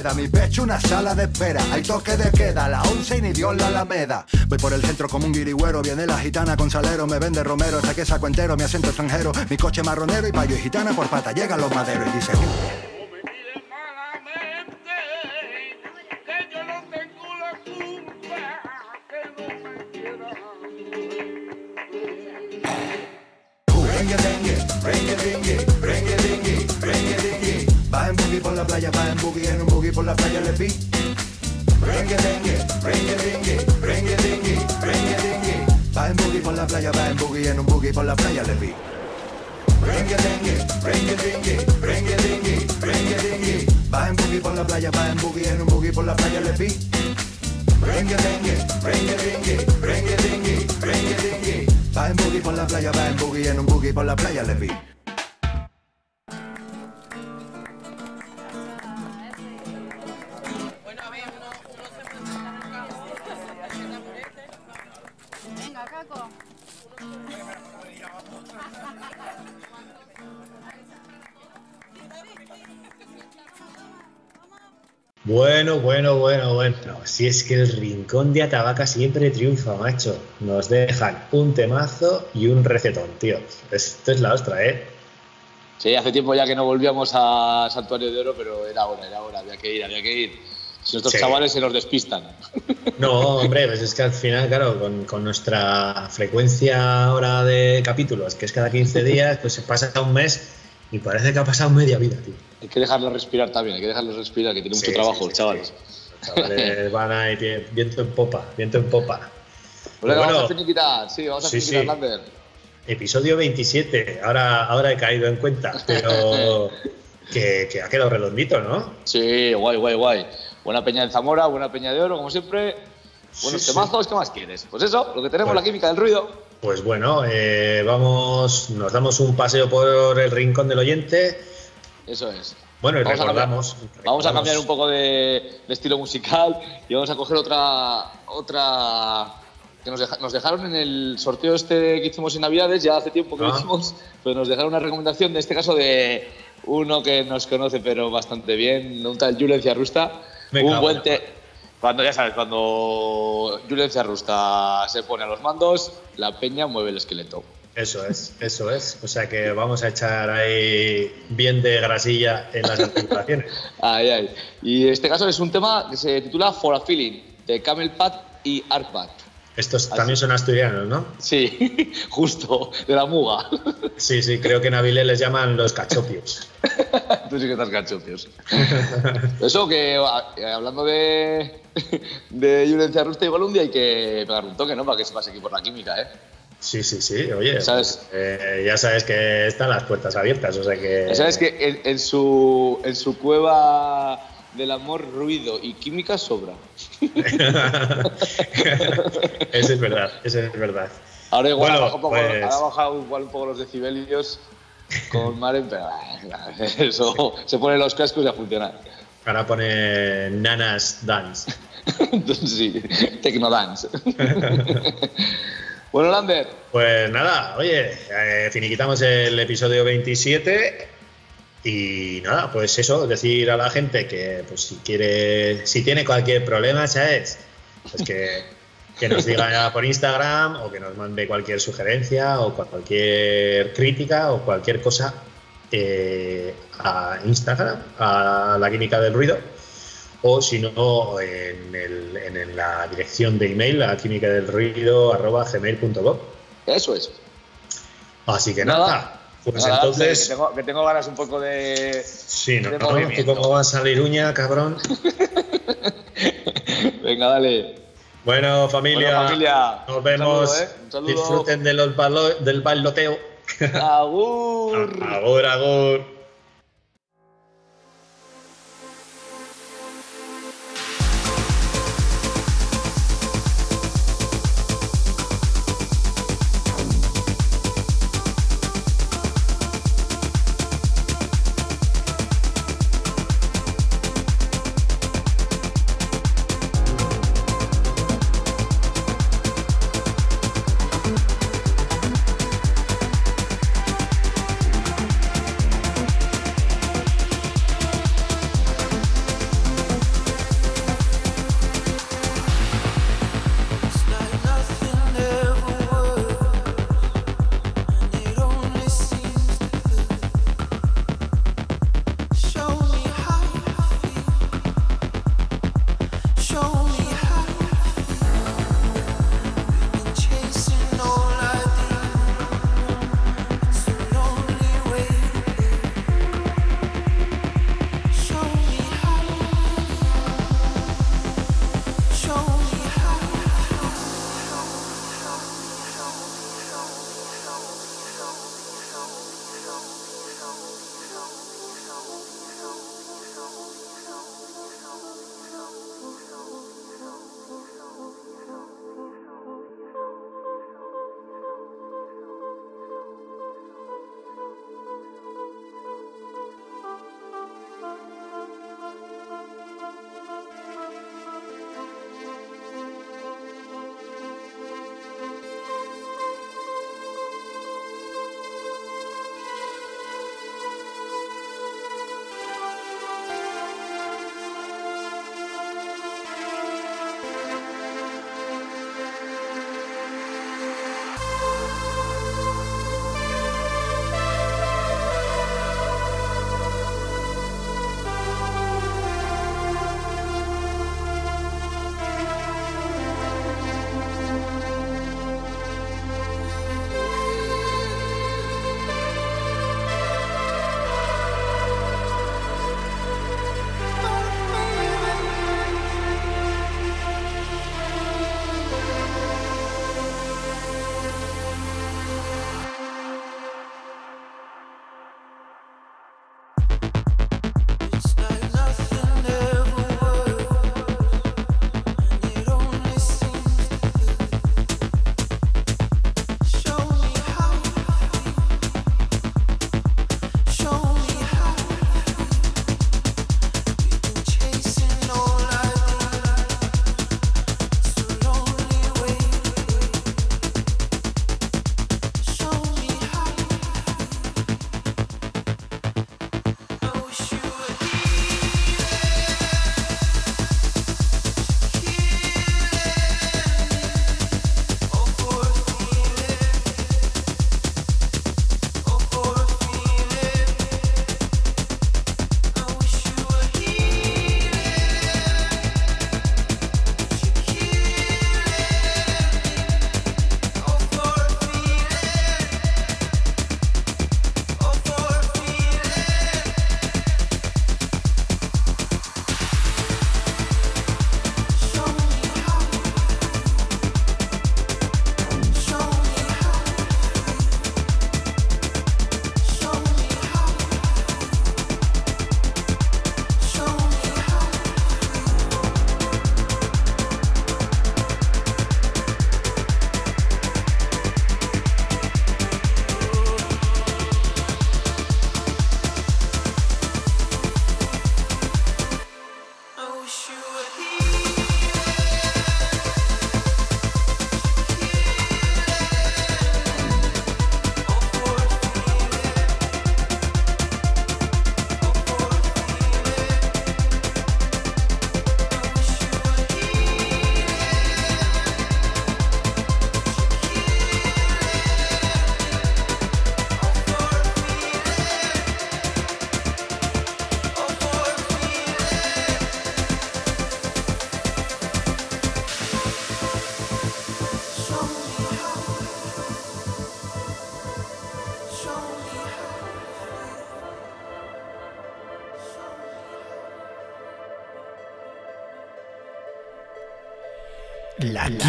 [0.00, 1.62] Mi pecho una sala de espera.
[1.72, 4.24] Hay toque de queda, la once y ni Dios la alameda.
[4.48, 5.82] Voy por el centro como un guirigüero.
[5.82, 7.76] Viene la gitana con salero, me vende romero.
[7.76, 9.30] Hasta que saco entero, mi acento extranjero.
[9.50, 11.32] Mi coche marronero y payo y gitana por pata.
[11.32, 12.36] Llegan los maderos y dicen.
[25.22, 25.66] Dengue.
[25.66, 25.69] Va
[28.10, 30.52] en boogie por la playa, va en boogie, en un boogie por la playa le
[30.52, 30.68] vi.
[31.80, 35.66] Rengue, dengue, rengue, dengue, rengue, dengue, rengue, dengue.
[35.96, 38.42] Va en boogie por la playa, va en boogie, en un boogie por la playa
[38.42, 38.72] le vi.
[39.86, 43.66] Rengue, dengue, rengue, dengue, rengue, dengue, rengue, dengue.
[43.92, 46.40] Va en boogie por la playa, va en boogie, en un boogie por la playa
[46.40, 46.68] le vi.
[47.80, 51.66] Rengue, dengue, rengue, dengue, rengue, dengue, rengue, dengue.
[51.96, 54.42] Va en boogie por la playa, va en boogie, en un boogie por la playa
[54.42, 54.70] le vi.
[75.24, 76.76] Bueno, bueno, bueno, bueno.
[77.04, 80.18] Si es que el rincón de Atabaca siempre triunfa, macho.
[80.40, 83.38] Nos dejan un temazo y un recetón, tío.
[83.70, 84.86] Esto es la ostra, ¿eh?
[85.76, 89.20] Sí, hace tiempo ya que no volvíamos a Santuario de Oro, pero era hora, era
[89.22, 90.40] hora, había que ir, había que ir.
[90.82, 91.18] Si nuestros Sí.
[91.20, 92.22] chavales se nos despistan.
[92.98, 98.34] No, hombre, pues es que al final, claro, con, con nuestra frecuencia ahora de capítulos,
[98.34, 100.48] que es cada 15 días, pues se pasa un mes
[100.92, 102.34] y parece que ha pasado media vida, tío.
[102.62, 105.30] Hay que dejarlos respirar también, hay que dejarlos respirar, que tienen mucho Sí, trabajo, sí,
[105.30, 105.68] sí, chavales.
[105.68, 105.74] sí.
[106.20, 107.36] Los chavales van ahí,
[107.72, 109.18] viento en popa, viento en popa.
[109.18, 111.86] Pues venga, Bueno, vamos a finiquitar, sí, vamos a sí, finiquitar, sí.
[112.02, 112.20] Lander.
[112.86, 116.70] Episodio 27, ahora, ahora he caído en cuenta, pero
[117.32, 118.94] que, que ha quedado redondito, ¿no?
[119.04, 120.26] Sí, guay, guay, guay.
[120.64, 122.76] Buena peña de Zamora, buena peña de Oro, como siempre.
[123.42, 123.72] Buenos Sí, sí.
[123.74, 124.66] temazos, ¿qué más quieres?
[124.70, 126.49] Pues eso, lo que tenemos, Pues- la química del ruido.
[126.60, 131.40] Pues bueno, eh, vamos, nos damos un paseo por el rincón del oyente.
[132.06, 132.54] Eso es.
[132.82, 133.76] Bueno, y Vamos a recordamos.
[134.04, 138.04] Vamos a cambiar un poco de, de estilo musical y vamos a coger otra.
[138.26, 139.34] otra
[139.84, 143.10] que nos, deja- nos dejaron en el sorteo este que hicimos en Navidades, ya hace
[143.10, 143.56] tiempo que lo Ah.
[143.56, 146.28] hicimos, pero nos dejaron una recomendación, de este caso de
[146.64, 150.12] uno que nos conoce pero bastante bien, un tal Julen Ciarrusta.
[150.52, 151.02] Venga, un buen bueno.
[151.02, 151.39] te-
[151.80, 156.98] Cuando, ya sabes, cuando Julen Ciarrusta se pone a los mandos, la peña mueve el
[156.98, 157.42] esqueleto.
[157.74, 158.98] Eso es, eso es.
[159.02, 163.46] O sea que vamos a echar ahí bien de grasilla en las articulaciones.
[163.80, 164.30] Ay, ay.
[164.60, 167.92] Y en este caso es un tema que se titula For a Feeling, de Camel
[167.92, 169.10] Pat y Arpat.
[169.56, 171.06] Estos también son asturianos, ¿no?
[171.18, 173.48] Sí, justo, de la muga.
[173.96, 176.48] Sí, sí, creo que en Avilés les llaman los cachopios.
[177.30, 178.28] Tú sí que estás cachopios.
[179.40, 181.60] Eso que, eh, hablando de,
[182.30, 184.84] de violencia rusta, igual un día hay que pegar un toque, ¿no?
[184.84, 186.06] Para que se pase aquí por la química, ¿eh?
[186.60, 188.06] Sí, sí, sí, oye, ¿Sabes?
[188.12, 191.14] eh, ya sabes que están las puertas abiertas, o sea que...
[191.14, 196.54] ¿Sabes que en, en su, en su cueva del amor, ruido y química sobra?
[199.52, 200.88] eso es verdad, eso es verdad.
[201.30, 204.40] Ahora igual Bueno, ha pues- ha bajado igual un poco los decibelios
[205.12, 205.88] con Maren, pero
[206.78, 208.80] eso se pone los cascos y a funcionar.
[209.24, 211.52] Ahora pone Nanas Dance.
[212.12, 212.82] Entonces sí,
[213.22, 213.88] Tecnodance.
[215.92, 220.88] bueno, Lander, Pues nada, oye, eh, finiquitamos el episodio 27
[221.64, 226.44] y nada, pues eso, decir a la gente que pues si quiere, si tiene cualquier
[226.44, 227.38] problema, ¿sabes?
[227.90, 228.42] Pues que,
[228.98, 234.42] que nos diga por Instagram o que nos mande cualquier sugerencia o cualquier crítica o
[234.44, 235.14] cualquier cosa
[235.72, 239.38] eh, a Instagram, a la química del ruido.
[240.22, 246.18] O si no, en, el- en la dirección de email, a química del ruido gmail.com.
[246.66, 247.10] eso es.
[248.26, 249.19] Así que nada, Nada.
[249.44, 252.02] Pues Nada, entonces, Que tengo, que tengo ganas un poco de.
[252.04, 253.34] sí, no, de no, ¿tú movimiento.
[253.34, 254.76] cómo vas a salir uña, cabrón?
[257.02, 257.76] Venga, dale.
[258.24, 260.50] Bueno, familia, Bueno, familia, nos un vemos.
[260.50, 260.68] saludo, ¿eh?
[260.84, 261.10] Un saludo.
[261.12, 263.18] Disfruten de los balo- del bailoteo.
[263.74, 264.98] Agur.
[265.02, 266.19] Agur, agur.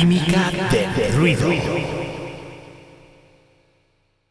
[0.01, 0.51] Química
[0.95, 1.80] del ruido.